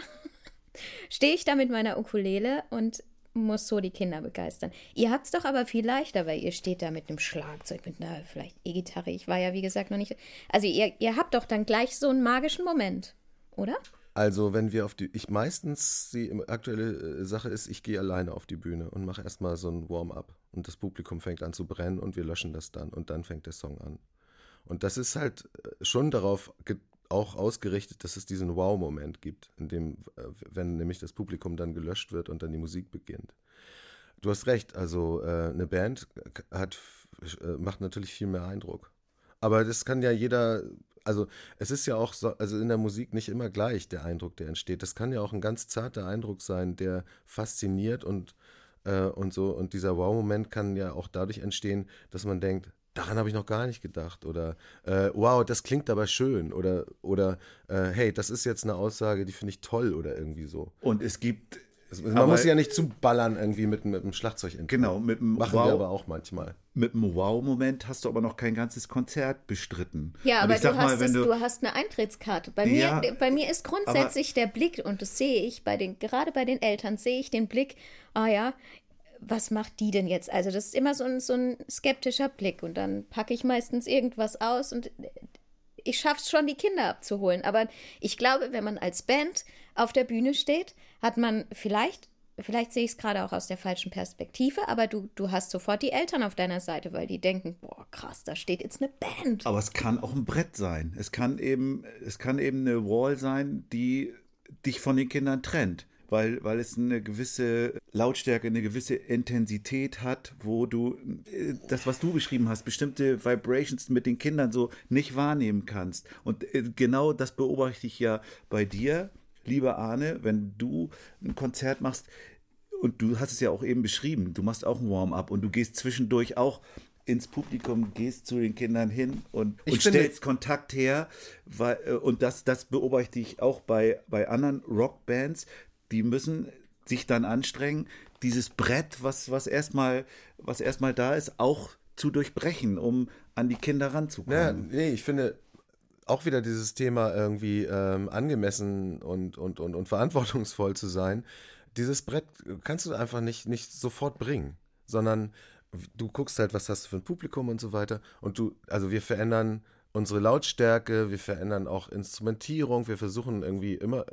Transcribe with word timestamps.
Stehe 1.09 1.35
ich 1.35 1.45
da 1.45 1.55
mit 1.55 1.71
meiner 1.71 1.99
Ukulele 1.99 2.63
und 2.71 3.03
muss 3.33 3.69
so 3.69 3.81
die 3.81 3.91
Kinder 3.91 4.21
begeistern. 4.23 4.73
Ihr 4.95 5.11
habt 5.11 5.27
es 5.27 5.31
doch 5.31 5.45
aber 5.45 5.67
viel 5.67 5.87
leichter, 5.87 6.27
weil 6.27 6.41
ihr 6.41 6.53
steht 6.53 6.83
da 6.83 6.91
mit 6.91 7.09
einem 7.09 7.19
Schlagzeug, 7.19 7.87
mit 7.87 8.01
einer 8.01 8.25
vielleicht 8.25 8.57
E-Gitarre. 8.65 9.11
Ich 9.11 9.29
war 9.29 9.39
ja, 9.39 9.53
wie 9.53 9.63
gesagt, 9.63 9.91
noch 9.91 9.99
nicht. 9.99 10.17
Also 10.49 10.67
ihr, 10.67 10.93
ihr 10.99 11.17
habt 11.17 11.35
doch 11.35 11.45
dann 11.45 11.65
gleich 11.65 11.97
so 11.97 12.09
einen 12.09 12.23
magischen 12.23 12.65
Moment, 12.65 13.15
oder? 13.53 13.77
Also, 14.13 14.53
wenn 14.53 14.73
wir 14.73 14.85
auf 14.85 14.95
die. 14.95 15.09
Ich 15.13 15.29
meistens 15.29 16.11
die 16.11 16.33
aktuelle 16.49 17.21
äh, 17.21 17.25
Sache 17.25 17.49
ist, 17.49 17.69
ich 17.69 17.85
gehe 17.85 17.99
alleine 17.99 18.33
auf 18.33 18.45
die 18.45 18.57
Bühne 18.57 18.91
und 18.91 19.05
mache 19.05 19.23
erstmal 19.23 19.57
so 19.57 19.71
ein 19.71 19.89
Warm-up. 19.89 20.35
Und 20.51 20.67
das 20.67 20.77
Publikum 20.77 21.21
fängt 21.21 21.45
an 21.45 21.53
zu 21.53 21.65
brennen 21.65 22.01
und 22.01 22.17
wir 22.17 22.25
löschen 22.25 22.53
das 22.53 22.73
dann. 22.73 22.89
Und 22.89 23.11
dann 23.11 23.23
fängt 23.23 23.47
der 23.47 23.53
Song 23.53 23.81
an. 23.81 24.01
Und 24.65 24.83
das 24.83 24.99
ist 24.99 25.15
halt 25.15 25.49
äh, 25.65 25.85
schon 25.85 26.11
darauf 26.11 26.53
auch 27.11 27.37
ausgerichtet, 27.37 28.05
dass 28.05 28.16
es 28.16 28.25
diesen 28.25 28.57
Wow-Moment 28.57 29.20
gibt, 29.20 29.51
in 29.59 29.68
dem, 29.68 29.99
äh, 30.16 30.23
wenn 30.51 30.77
nämlich 30.77 30.99
das 30.99 31.12
Publikum 31.12 31.57
dann 31.57 31.75
gelöscht 31.75 32.12
wird 32.12 32.29
und 32.29 32.42
dann 32.42 32.53
die 32.53 32.59
Musik 32.59 32.90
beginnt. 32.90 33.35
Du 34.20 34.31
hast 34.31 34.46
recht, 34.46 34.77
also 34.77 35.23
äh, 35.23 35.51
eine 35.51 35.66
Band 35.66 36.07
hat, 36.51 36.79
äh, 37.42 37.46
macht 37.59 37.81
natürlich 37.81 38.12
viel 38.12 38.27
mehr 38.27 38.44
Eindruck. 38.44 38.92
Aber 39.40 39.64
das 39.64 39.85
kann 39.85 40.03
ja 40.03 40.11
jeder, 40.11 40.62
also 41.05 41.27
es 41.59 41.70
ist 41.70 41.87
ja 41.87 41.96
auch 41.96 42.12
so, 42.12 42.37
also 42.37 42.59
in 42.59 42.68
der 42.68 42.77
Musik 42.77 43.14
nicht 43.14 43.29
immer 43.29 43.49
gleich 43.51 43.88
der 43.88 44.05
Eindruck, 44.05 44.37
der 44.37 44.49
entsteht. 44.49 44.83
Das 44.83 44.94
kann 44.94 45.12
ja 45.12 45.20
auch 45.20 45.33
ein 45.33 45.40
ganz 45.40 45.66
zarter 45.66 46.07
Eindruck 46.07 46.42
sein, 46.42 46.77
der 46.77 47.05
fasziniert 47.25 48.05
und, 48.05 48.35
äh, 48.85 49.05
und 49.05 49.33
so. 49.33 49.51
Und 49.51 49.73
dieser 49.73 49.96
Wow-Moment 49.96 50.51
kann 50.51 50.77
ja 50.77 50.92
auch 50.92 51.09
dadurch 51.09 51.38
entstehen, 51.38 51.88
dass 52.11 52.25
man 52.25 52.40
denkt, 52.40 52.70
daran 52.94 53.18
habe 53.18 53.29
ich 53.29 53.35
noch 53.35 53.46
gar 53.46 53.66
nicht 53.66 53.83
gedacht. 53.83 54.24
Oder 54.24 54.57
äh, 54.85 55.11
wow, 55.14 55.44
das 55.44 55.62
klingt 55.62 55.88
aber 55.90 56.07
schön. 56.07 56.53
Oder, 56.53 56.87
oder 57.03 57.38
äh, 57.68 57.85
hey, 57.92 58.12
das 58.12 58.31
ist 58.31 58.44
jetzt 58.44 58.64
eine 58.64 58.74
Aussage, 58.74 59.24
die 59.24 59.33
finde 59.33 59.50
ich 59.50 59.61
toll 59.61 59.94
oder 59.94 60.16
irgendwie 60.16 60.46
so. 60.46 60.72
Und 60.81 61.03
es 61.03 61.20
gibt. 61.20 61.59
Man 62.05 62.16
aber, 62.16 62.29
muss 62.29 62.44
ja 62.44 62.55
nicht 62.55 62.72
zuballern 62.72 63.37
irgendwie 63.37 63.66
mit, 63.66 63.85
mit 63.85 64.05
einem 64.05 64.12
Schlagzeug. 64.12 64.57
Genau, 64.68 65.00
mit 65.00 65.18
einem 65.18 65.33
Machen 65.33 65.55
wow, 65.55 65.66
wir 65.66 65.72
aber 65.72 65.88
auch 65.88 66.07
manchmal. 66.07 66.55
Mit 66.72 66.94
einem 66.94 67.16
Wow-Moment 67.16 67.88
hast 67.88 68.05
du 68.05 68.09
aber 68.09 68.20
noch 68.20 68.37
kein 68.37 68.55
ganzes 68.55 68.87
Konzert 68.87 69.48
bestritten. 69.48 70.14
Ja, 70.22 70.42
aber 70.42 70.55
du, 70.55 70.72
mal, 70.72 70.85
hast 70.85 71.00
es, 71.00 71.12
du, 71.12 71.24
du, 71.24 71.40
hast 71.40 71.64
eine 71.64 71.74
Eintrittskarte. 71.74 72.53
Bei, 72.53 72.64
ja, 72.64 73.00
mir, 73.00 73.16
bei 73.18 73.33
mir 73.33 73.50
ist 73.50 73.64
grundsätzlich 73.64 74.35
der 74.35 74.46
Blick, 74.46 74.81
und 74.85 75.03
das 75.03 75.18
sehe 75.18 75.42
ich 75.42 75.64
bei 75.64 75.76
den, 75.76 75.98
gerade 75.98 76.31
bei 76.31 76.44
den 76.44 76.62
Eltern, 76.62 76.96
sehe 76.96 77.18
ich 77.18 77.33
den 77.33 77.48
Blick, 77.48 77.74
ah 78.14 78.29
ja, 78.29 78.55
was 79.21 79.51
macht 79.51 79.81
die 79.81 79.91
denn 79.91 80.07
jetzt? 80.07 80.33
Also 80.33 80.51
das 80.51 80.67
ist 80.67 80.75
immer 80.75 80.95
so 80.95 81.05
ein, 81.05 81.21
so 81.21 81.35
ein 81.35 81.57
skeptischer 81.71 82.29
Blick 82.29 82.63
und 82.63 82.75
dann 82.75 83.07
packe 83.09 83.35
ich 83.35 83.45
meistens 83.45 83.87
irgendwas 83.87 84.41
aus 84.41 84.73
und 84.73 84.91
ich 85.85 85.99
schaffe 85.99 86.21
es 86.21 86.31
schon, 86.31 86.47
die 86.47 86.55
Kinder 86.55 86.89
abzuholen. 86.89 87.43
Aber 87.43 87.69
ich 88.01 88.19
glaube, 88.19 88.53
wenn 88.53 88.65
man 88.65 88.79
als 88.79 89.03
Band 89.03 89.45
auf 89.75 89.93
der 89.93 90.05
Bühne 90.05 90.35
steht, 90.35 90.75
hat 91.01 91.17
man 91.17 91.47
vielleicht, 91.53 92.09
vielleicht 92.39 92.73
sehe 92.73 92.85
ich 92.85 92.93
es 92.93 92.99
gerade 92.99 93.25
auch 93.25 93.33
aus 93.33 93.47
der 93.47 93.57
falschen 93.57 93.91
Perspektive, 93.91 94.69
aber 94.69 94.87
du, 94.87 95.09
du 95.15 95.31
hast 95.31 95.51
sofort 95.51 95.83
die 95.83 95.93
Eltern 95.93 96.23
auf 96.23 96.35
deiner 96.35 96.61
Seite, 96.61 96.93
weil 96.93 97.07
die 97.07 97.21
denken, 97.21 97.57
boah, 97.61 97.87
krass, 97.91 98.25
da 98.25 98.37
steht 98.37 98.63
jetzt 98.63 98.83
eine 98.83 98.91
Band. 98.91 99.47
Aber 99.47 99.59
es 99.59 99.73
kann 99.73 100.03
auch 100.03 100.15
ein 100.15 100.25
Brett 100.25 100.57
sein. 100.57 100.95
Es 100.99 101.13
kann 101.13 101.39
eben, 101.39 101.85
es 102.05 102.19
kann 102.19 102.39
eben 102.39 102.61
eine 102.61 102.85
Wall 102.85 103.17
sein, 103.17 103.65
die 103.73 104.13
dich 104.67 104.81
von 104.81 104.97
den 104.97 105.09
Kindern 105.09 105.43
trennt 105.43 105.87
weil, 106.11 106.42
weil 106.42 106.59
es 106.59 106.77
eine 106.77 107.01
gewisse 107.01 107.75
Lautstärke, 107.92 108.49
eine 108.49 108.62
gewisse 108.62 108.94
Intensität 108.94 110.03
hat, 110.03 110.35
wo 110.42 110.66
du 110.66 110.99
äh, 111.33 111.55
das, 111.68 111.87
was 111.87 112.01
du 112.01 112.12
beschrieben 112.12 112.49
hast, 112.49 112.64
bestimmte 112.64 113.25
Vibrations 113.25 113.88
mit 113.88 114.07
den 114.07 114.18
Kindern 114.18 114.53
so 114.53 114.70
nicht 114.88 115.16
wahrnehmen 115.16 115.66
kannst. 115.66 116.07
Und 116.25 116.42
äh, 116.55 116.64
genau 116.75 117.12
das 117.12 117.33
beobachte 117.33 117.87
ich 117.87 117.99
ja 117.99 118.20
bei 118.49 118.64
dir, 118.64 119.11
lieber 119.44 119.79
Arne, 119.79 120.18
wenn 120.23 120.55
du 120.59 120.90
ein 121.25 121.35
Konzert 121.35 121.81
machst. 121.81 122.07
Und 122.83 123.03
du 123.03 123.18
hast 123.18 123.33
es 123.33 123.40
ja 123.40 123.51
auch 123.51 123.62
eben 123.62 123.83
beschrieben, 123.83 124.33
du 124.33 124.42
machst 124.42 124.66
auch 124.66 124.81
ein 124.81 124.90
Warm-up 124.90 125.31
und 125.31 125.42
du 125.42 125.51
gehst 125.51 125.77
zwischendurch 125.77 126.37
auch 126.38 126.61
ins 127.05 127.27
Publikum, 127.27 127.92
gehst 127.92 128.27
zu 128.27 128.38
den 128.38 128.55
Kindern 128.55 128.88
hin 128.88 129.23
und, 129.33 129.61
und 129.66 129.81
stellst 129.81 130.23
Kontakt 130.23 130.73
her. 130.73 131.09
Weil, 131.44 131.79
äh, 131.85 131.92
und 131.92 132.23
das, 132.23 132.44
das 132.44 132.64
beobachte 132.64 133.18
ich 133.18 133.42
auch 133.42 133.61
bei, 133.61 134.01
bei 134.09 134.29
anderen 134.29 134.61
Rockbands, 134.61 135.46
die 135.90 136.03
müssen 136.03 136.48
sich 136.87 137.07
dann 137.07 137.24
anstrengen, 137.24 137.87
dieses 138.22 138.50
Brett, 138.50 139.03
was, 139.03 139.31
was 139.31 139.46
erstmal, 139.46 140.05
was 140.38 140.61
erstmal 140.61 140.94
da 140.94 141.14
ist, 141.14 141.38
auch 141.38 141.70
zu 141.96 142.11
durchbrechen, 142.11 142.79
um 142.79 143.09
an 143.35 143.48
die 143.48 143.57
Kinder 143.57 143.94
ranzukommen. 143.94 144.38
Ja, 144.38 144.53
nee, 144.53 144.90
ich 144.90 145.03
finde 145.03 145.38
auch 146.07 146.24
wieder 146.24 146.42
dieses 146.42 146.74
Thema 146.74 147.14
irgendwie 147.14 147.64
ähm, 147.64 148.09
angemessen 148.09 149.00
und, 149.00 149.38
und, 149.38 149.61
und, 149.61 149.74
und 149.74 149.88
verantwortungsvoll 149.88 150.74
zu 150.74 150.88
sein. 150.88 151.24
Dieses 151.76 152.03
Brett 152.03 152.24
kannst 152.64 152.87
du 152.87 152.94
einfach 152.94 153.20
nicht, 153.20 153.46
nicht 153.46 153.72
sofort 153.72 154.18
bringen, 154.18 154.57
sondern 154.87 155.33
du 155.96 156.09
guckst 156.09 156.38
halt, 156.38 156.53
was 156.53 156.68
hast 156.68 156.85
du 156.85 156.88
für 156.88 156.96
ein 156.96 157.05
Publikum 157.05 157.48
und 157.48 157.61
so 157.61 157.72
weiter. 157.72 158.00
Und 158.20 158.38
du, 158.38 158.57
also 158.68 158.90
wir 158.90 159.00
verändern 159.03 159.62
unsere 159.92 160.20
Lautstärke, 160.20 161.11
wir 161.11 161.18
verändern 161.18 161.66
auch 161.66 161.88
Instrumentierung, 161.88 162.88
wir 162.88 162.98
versuchen 162.98 163.42
irgendwie 163.42 163.74
immer 163.74 164.05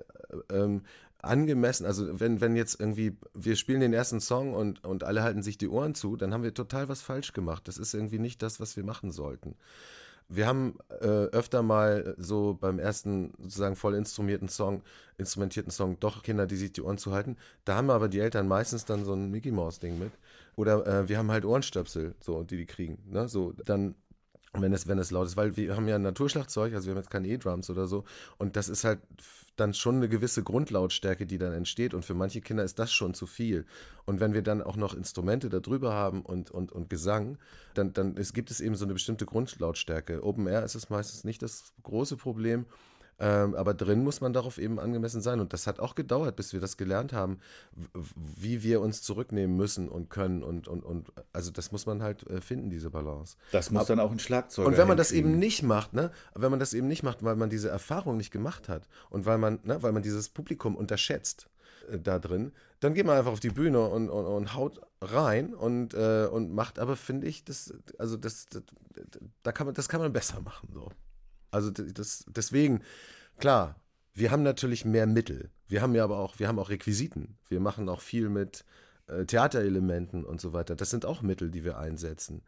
äh, 0.50 0.56
ähm, 0.56 0.84
angemessen, 1.28 1.86
also 1.86 2.20
wenn, 2.20 2.42
wenn 2.42 2.56
jetzt 2.56 2.80
irgendwie, 2.80 3.18
wir 3.34 3.56
spielen 3.56 3.80
den 3.80 3.94
ersten 3.94 4.20
Song 4.20 4.54
und, 4.54 4.84
und 4.84 5.04
alle 5.04 5.24
halten 5.24 5.44
sich 5.44 5.58
die 5.58 5.68
Ohren 5.68 5.96
zu, 5.96 6.16
dann 6.16 6.34
haben 6.34 6.44
wir 6.44 6.54
total 6.54 6.90
was 6.90 7.02
falsch 7.02 7.34
gemacht. 7.34 7.68
Das 7.68 7.78
ist 7.78 7.94
irgendwie 7.94 8.20
nicht 8.20 8.42
das, 8.42 8.60
was 8.60 8.76
wir 8.76 8.84
machen 8.84 9.12
sollten. 9.12 9.56
Wir 10.30 10.46
haben 10.46 10.78
äh, 11.00 11.06
öfter 11.06 11.64
mal 11.64 12.14
so 12.18 12.58
beim 12.60 12.80
ersten 12.80 13.34
sozusagen 13.40 13.78
voll 13.78 13.96
instrumentierten 13.96 14.50
Song, 14.50 14.84
instrumentierten 15.18 15.72
Song 15.72 15.98
doch 16.02 16.22
Kinder, 16.22 16.48
die 16.48 16.58
sich 16.58 16.74
die 16.74 16.82
Ohren 16.82 16.98
zu 16.98 17.14
halten. 17.14 17.38
Da 17.64 17.76
haben 17.76 17.90
aber 17.90 18.10
die 18.10 18.20
Eltern 18.20 18.48
meistens 18.48 18.84
dann 18.84 19.06
so 19.06 19.14
ein 19.14 19.32
Mickey 19.32 19.52
Mouse 19.52 19.80
Ding 19.80 19.98
mit. 19.98 20.12
Oder 20.58 20.86
äh, 20.86 21.08
wir 21.08 21.18
haben 21.18 21.32
halt 21.32 21.46
Ohrenstöpsel, 21.46 22.16
so, 22.20 22.44
die 22.44 22.58
die 22.58 22.66
kriegen. 22.66 22.98
Ne? 23.10 23.30
So, 23.30 23.54
dann 23.54 23.96
wenn 24.54 24.74
es, 24.74 24.88
wenn 24.88 24.98
es 24.98 25.12
laut 25.12 25.28
ist, 25.28 25.38
weil 25.38 25.56
wir 25.58 25.76
haben 25.76 25.88
ja 25.88 25.96
ein 25.96 26.02
Naturschlagzeug, 26.02 26.74
also 26.74 26.88
wir 26.88 26.92
haben 26.92 27.02
jetzt 27.02 27.10
keine 27.10 27.28
E-Drums 27.28 27.70
oder 27.70 27.88
so. 27.88 28.06
Und 28.38 28.56
das 28.56 28.70
ist 28.70 28.84
halt 28.84 29.00
dann 29.56 29.74
schon 29.74 29.96
eine 29.96 30.08
gewisse 30.08 30.44
Grundlautstärke, 30.44 31.26
die 31.26 31.38
dann 31.38 31.54
entsteht. 31.54 31.94
Und 31.94 32.06
für 32.06 32.14
manche 32.14 32.42
Kinder 32.42 32.64
ist 32.64 32.80
das 32.80 32.94
schon 32.94 33.14
zu 33.14 33.26
viel. 33.26 33.66
Und 34.06 34.20
wenn 34.20 34.34
wir 34.34 34.42
dann 34.42 34.62
auch 34.62 34.78
noch 34.78 34.94
Instrumente 34.94 35.50
darüber 35.50 35.94
haben 35.94 36.22
und, 36.22 36.52
und, 36.52 36.72
und 36.72 36.90
Gesang, 36.90 37.38
dann, 37.74 37.94
dann 37.94 38.16
ist, 38.16 38.34
gibt 38.34 38.52
es 38.52 38.62
eben 38.62 38.76
so 38.76 38.86
eine 38.86 38.94
bestimmte 38.94 39.26
Grundlautstärke. 39.26 40.24
Open 40.24 40.48
Air 40.48 40.64
ist 40.64 40.76
es 40.76 40.90
meistens 40.90 41.24
nicht 41.24 41.42
das 41.42 41.74
große 41.84 42.18
Problem. 42.18 42.66
Ähm, 43.20 43.56
aber 43.56 43.74
drin 43.74 44.04
muss 44.04 44.22
man 44.22 44.34
darauf 44.34 44.58
eben 44.60 44.80
angemessen 44.80 45.22
sein. 45.22 45.40
Und 45.40 45.54
das 45.54 45.66
hat 45.66 45.80
auch 45.80 45.96
gedauert, 45.96 46.36
bis 46.36 46.54
wir 46.54 46.60
das 46.60 46.78
gelernt 46.78 47.14
haben, 47.14 47.40
wie 48.16 48.64
wir 48.64 48.82
uns 48.82 49.02
zurücknehmen 49.02 49.56
müssen 49.56 49.90
und 49.90 50.10
können. 50.10 50.44
Und, 50.44 50.68
und, 50.68 50.84
und 50.84 51.12
also 51.34 51.52
das 51.52 51.72
muss 51.72 51.86
man 51.86 52.04
halt 52.04 52.28
äh, 52.30 52.42
finden, 52.42 52.70
diese 52.70 52.90
Balance. 52.90 53.38
Das 53.52 53.72
muss 53.72 53.82
aber, 53.82 53.96
dann 53.96 54.00
auch 54.02 54.12
ein 54.12 54.20
Schlagzeug. 54.20 54.68
Und 54.68 54.78
wenn 54.78 54.88
man 54.88 54.98
das 54.98 55.12
eben 55.12 55.40
nicht 55.40 55.64
macht, 55.64 55.94
ne, 55.94 56.12
wenn 56.36 56.52
man 56.52 56.60
das 56.60 56.74
eben 56.74 56.88
nicht 56.88 57.04
macht, 57.04 57.24
weil 57.24 57.36
man 57.36 57.50
diese 57.50 57.70
Erfahrung 57.70 58.18
nicht 58.18 58.32
gemacht 58.32 58.70
hat 58.70 58.88
und 59.10 59.26
weil 59.26 59.38
man, 59.38 59.60
ne, 59.64 59.82
weil 59.82 59.92
man 59.92 60.04
dieses 60.04 60.30
Publikum 60.30 60.76
unterschätzt 60.76 61.50
äh, 61.90 61.98
da 62.00 62.20
drin, 62.20 62.52
dann 62.80 62.94
geht 62.94 63.08
man 63.08 63.18
einfach 63.18 63.32
auf 63.32 63.40
die 63.40 63.50
Bühne 63.50 63.88
und, 63.88 64.10
und, 64.10 64.26
und 64.26 64.54
haut 64.54 64.82
rein 65.02 65.56
und, 65.56 65.96
äh, 65.96 66.28
und 66.32 66.54
macht 66.54 66.78
aber, 66.78 66.96
finde 66.96 67.26
ich, 67.26 67.44
das, 67.44 67.74
also 67.98 68.18
das, 68.18 68.46
das, 68.48 68.62
da 69.42 69.52
kann 69.52 69.66
man, 69.66 69.74
das 69.74 69.90
kann 69.90 70.02
man 70.02 70.14
besser 70.14 70.40
machen. 70.42 70.70
So. 70.72 70.92
Also 71.58 71.72
das, 71.72 72.24
deswegen, 72.28 72.82
klar, 73.40 73.76
wir 74.14 74.32
haben 74.32 74.44
natürlich 74.44 74.86
mehr 74.86 75.08
Mittel. 75.08 75.50
Wir 75.68 75.82
haben 75.82 75.96
ja 75.96 76.04
aber 76.04 76.20
auch, 76.20 76.40
wir 76.40 76.48
haben 76.48 76.60
auch 76.60 76.70
Requisiten. 76.70 77.38
Wir 77.50 77.60
machen 77.60 77.90
auch 77.90 78.02
viel 78.02 78.30
mit 78.30 78.64
äh, 79.08 79.26
Theaterelementen 79.26 80.24
und 80.24 80.40
so 80.40 80.54
weiter. 80.54 80.76
Das 80.76 80.92
sind 80.92 81.06
auch 81.06 81.22
Mittel, 81.22 81.50
die 81.50 81.64
wir 81.64 81.78
einsetzen, 81.78 82.42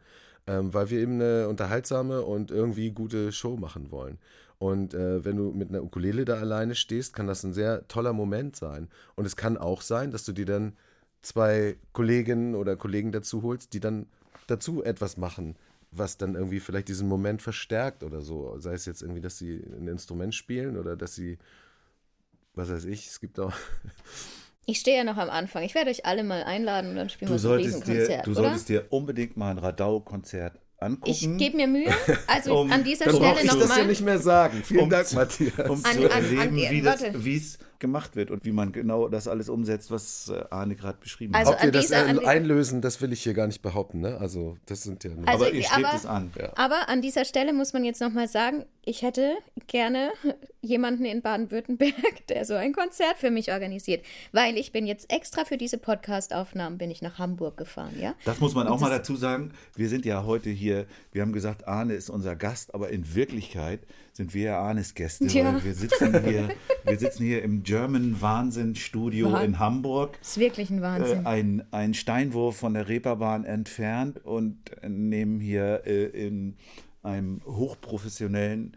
ähm, 0.46 0.72
weil 0.72 0.90
wir 0.90 1.00
eben 1.00 1.14
eine 1.14 1.48
unterhaltsame 1.48 2.22
und 2.22 2.50
irgendwie 2.50 2.92
gute 2.92 3.32
Show 3.32 3.56
machen 3.56 3.90
wollen. 3.90 4.18
Und 4.58 4.94
äh, 4.94 5.24
wenn 5.24 5.36
du 5.36 5.52
mit 5.52 5.70
einer 5.70 5.82
Ukulele 5.82 6.24
da 6.24 6.34
alleine 6.34 6.74
stehst, 6.74 7.14
kann 7.14 7.26
das 7.26 7.42
ein 7.44 7.52
sehr 7.52 7.88
toller 7.88 8.12
Moment 8.12 8.56
sein. 8.56 8.88
Und 9.16 9.24
es 9.24 9.36
kann 9.36 9.56
auch 9.56 9.82
sein, 9.82 10.10
dass 10.10 10.24
du 10.24 10.32
dir 10.32 10.46
dann 10.46 10.76
zwei 11.22 11.76
Kolleginnen 11.92 12.54
oder 12.54 12.76
Kollegen 12.76 13.10
dazu 13.10 13.42
holst, 13.42 13.72
die 13.72 13.80
dann 13.80 14.06
dazu 14.46 14.84
etwas 14.84 15.16
machen 15.16 15.56
was 15.92 16.16
dann 16.16 16.34
irgendwie 16.34 16.60
vielleicht 16.60 16.88
diesen 16.88 17.08
Moment 17.08 17.42
verstärkt 17.42 18.02
oder 18.02 18.20
so. 18.20 18.58
Sei 18.58 18.74
es 18.74 18.86
jetzt 18.86 19.02
irgendwie, 19.02 19.20
dass 19.20 19.38
sie 19.38 19.56
ein 19.56 19.88
Instrument 19.88 20.34
spielen 20.34 20.76
oder 20.76 20.96
dass 20.96 21.14
sie, 21.14 21.38
was 22.54 22.70
weiß 22.70 22.84
ich, 22.84 23.08
es 23.08 23.20
gibt 23.20 23.38
auch. 23.40 23.52
Ich 24.66 24.78
stehe 24.78 24.98
ja 24.98 25.04
noch 25.04 25.16
am 25.16 25.30
Anfang. 25.30 25.64
Ich 25.64 25.74
werde 25.74 25.90
euch 25.90 26.06
alle 26.06 26.22
mal 26.22 26.44
einladen 26.44 26.90
und 26.90 26.96
dann 26.96 27.08
spielen 27.08 27.28
du 27.28 27.34
wir 27.34 27.38
so 27.40 27.52
ein 27.52 27.58
Riesenkonzert. 27.58 28.08
Dir, 28.08 28.22
du 28.22 28.30
oder? 28.30 28.42
solltest 28.42 28.68
dir 28.68 28.86
unbedingt 28.90 29.36
mal 29.36 29.50
ein 29.50 29.58
Radau-Konzert 29.58 30.60
angucken. 30.78 31.10
Ich 31.10 31.38
gebe 31.38 31.56
mir 31.56 31.66
Mühe. 31.66 31.92
Also 32.28 32.56
um, 32.60 32.70
an 32.70 32.84
dieser 32.84 33.04
Stelle 33.04 33.18
nochmal. 33.18 33.44
Ich 33.44 33.50
das 33.50 33.76
ja 33.76 33.84
nicht 33.84 34.02
mehr 34.02 34.18
sagen. 34.18 34.62
Vielen 34.62 34.84
um 34.84 34.90
Dank, 34.90 35.12
Matthias. 35.12 35.68
Um 35.68 35.84
an, 35.84 35.92
zu 35.92 36.08
erleben, 36.08 36.40
an, 36.40 36.48
an, 36.48 36.54
wie, 36.54 36.82
das, 36.82 37.02
gemacht 37.80 38.14
wird 38.14 38.30
und 38.30 38.44
wie 38.44 38.52
man 38.52 38.72
genau 38.72 39.08
das 39.08 39.26
alles 39.26 39.48
umsetzt, 39.48 39.90
was 39.90 40.28
äh, 40.28 40.44
Arne 40.50 40.76
gerade 40.76 40.98
beschrieben 41.00 41.34
Also 41.34 41.50
hat. 41.52 41.56
Ob 41.58 41.62
wir 41.62 41.68
an 41.68 41.72
das 41.72 41.86
dieser- 41.86 42.28
einlösen, 42.28 42.80
das 42.80 43.00
will 43.00 43.12
ich 43.12 43.22
hier 43.22 43.34
gar 43.34 43.46
nicht 43.46 43.62
behaupten. 43.62 44.00
Ne? 44.00 44.18
Also 44.20 44.56
das 44.66 44.82
sind 44.84 45.02
ja 45.02 45.10
nur 45.10 45.26
Also- 45.28 45.46
aber 45.46 45.54
ihr 45.54 45.62
strebt 45.64 45.86
aber- 45.86 45.96
es 45.96 46.06
an. 46.06 46.30
Aber 46.56 46.88
an 46.88 47.02
dieser 47.02 47.24
Stelle 47.24 47.52
muss 47.52 47.72
man 47.72 47.84
jetzt 47.84 48.00
nochmal 48.00 48.28
sagen, 48.28 48.64
ich 48.84 49.02
hätte 49.02 49.34
gerne 49.66 50.10
jemanden 50.62 51.04
in 51.04 51.22
Baden-Württemberg, 51.22 51.94
der 52.28 52.44
so 52.44 52.54
ein 52.54 52.72
Konzert 52.72 53.16
für 53.18 53.30
mich 53.30 53.50
organisiert. 53.52 54.04
Weil 54.32 54.56
ich 54.56 54.72
bin 54.72 54.86
jetzt 54.86 55.10
extra 55.12 55.44
für 55.44 55.56
diese 55.56 55.78
Podcast-Aufnahmen 55.78 56.78
bin 56.78 56.90
ich 56.90 57.02
nach 57.02 57.18
Hamburg 57.18 57.56
gefahren, 57.56 57.94
ja? 58.00 58.14
Das 58.24 58.40
muss 58.40 58.54
man 58.54 58.68
auch 58.68 58.80
mal 58.80 58.90
dazu 58.90 59.16
sagen. 59.16 59.52
Wir 59.74 59.88
sind 59.88 60.04
ja 60.04 60.24
heute 60.24 60.50
hier, 60.50 60.86
wir 61.12 61.22
haben 61.22 61.32
gesagt, 61.32 61.66
Arne 61.66 61.94
ist 61.94 62.10
unser 62.10 62.36
Gast, 62.36 62.74
aber 62.74 62.90
in 62.90 63.14
Wirklichkeit 63.14 63.80
sind 64.20 64.34
wir 64.34 64.42
ja 64.42 64.60
Arnes 64.60 64.92
Gäste, 64.94 65.24
Ja. 65.28 65.54
weil 65.54 65.64
wir 65.64 65.72
sitzen 65.74 66.22
hier, 66.24 66.50
wir 66.84 66.98
sitzen 66.98 67.24
hier 67.24 67.42
im 67.42 67.62
German 67.62 68.20
Wahnsinn 68.20 68.74
Studio 68.74 69.32
Wahn- 69.32 69.44
in 69.46 69.58
Hamburg. 69.58 70.18
Das 70.18 70.32
ist 70.32 70.38
wirklich 70.38 70.68
ein 70.68 70.80
Äh, 70.80 70.82
Wahnsinn. 70.82 71.26
ein, 71.26 71.64
ein 71.70 71.94
Steinwurf 71.94 72.58
von 72.58 72.74
der 72.74 72.86
Reeperbahn 72.86 73.46
entfernt 73.46 74.22
und 74.22 74.58
nehmen 74.86 75.40
hier 75.40 75.84
äh, 75.86 76.04
in 76.04 76.56
einem 77.02 77.40
hochprofessionellen 77.46 78.76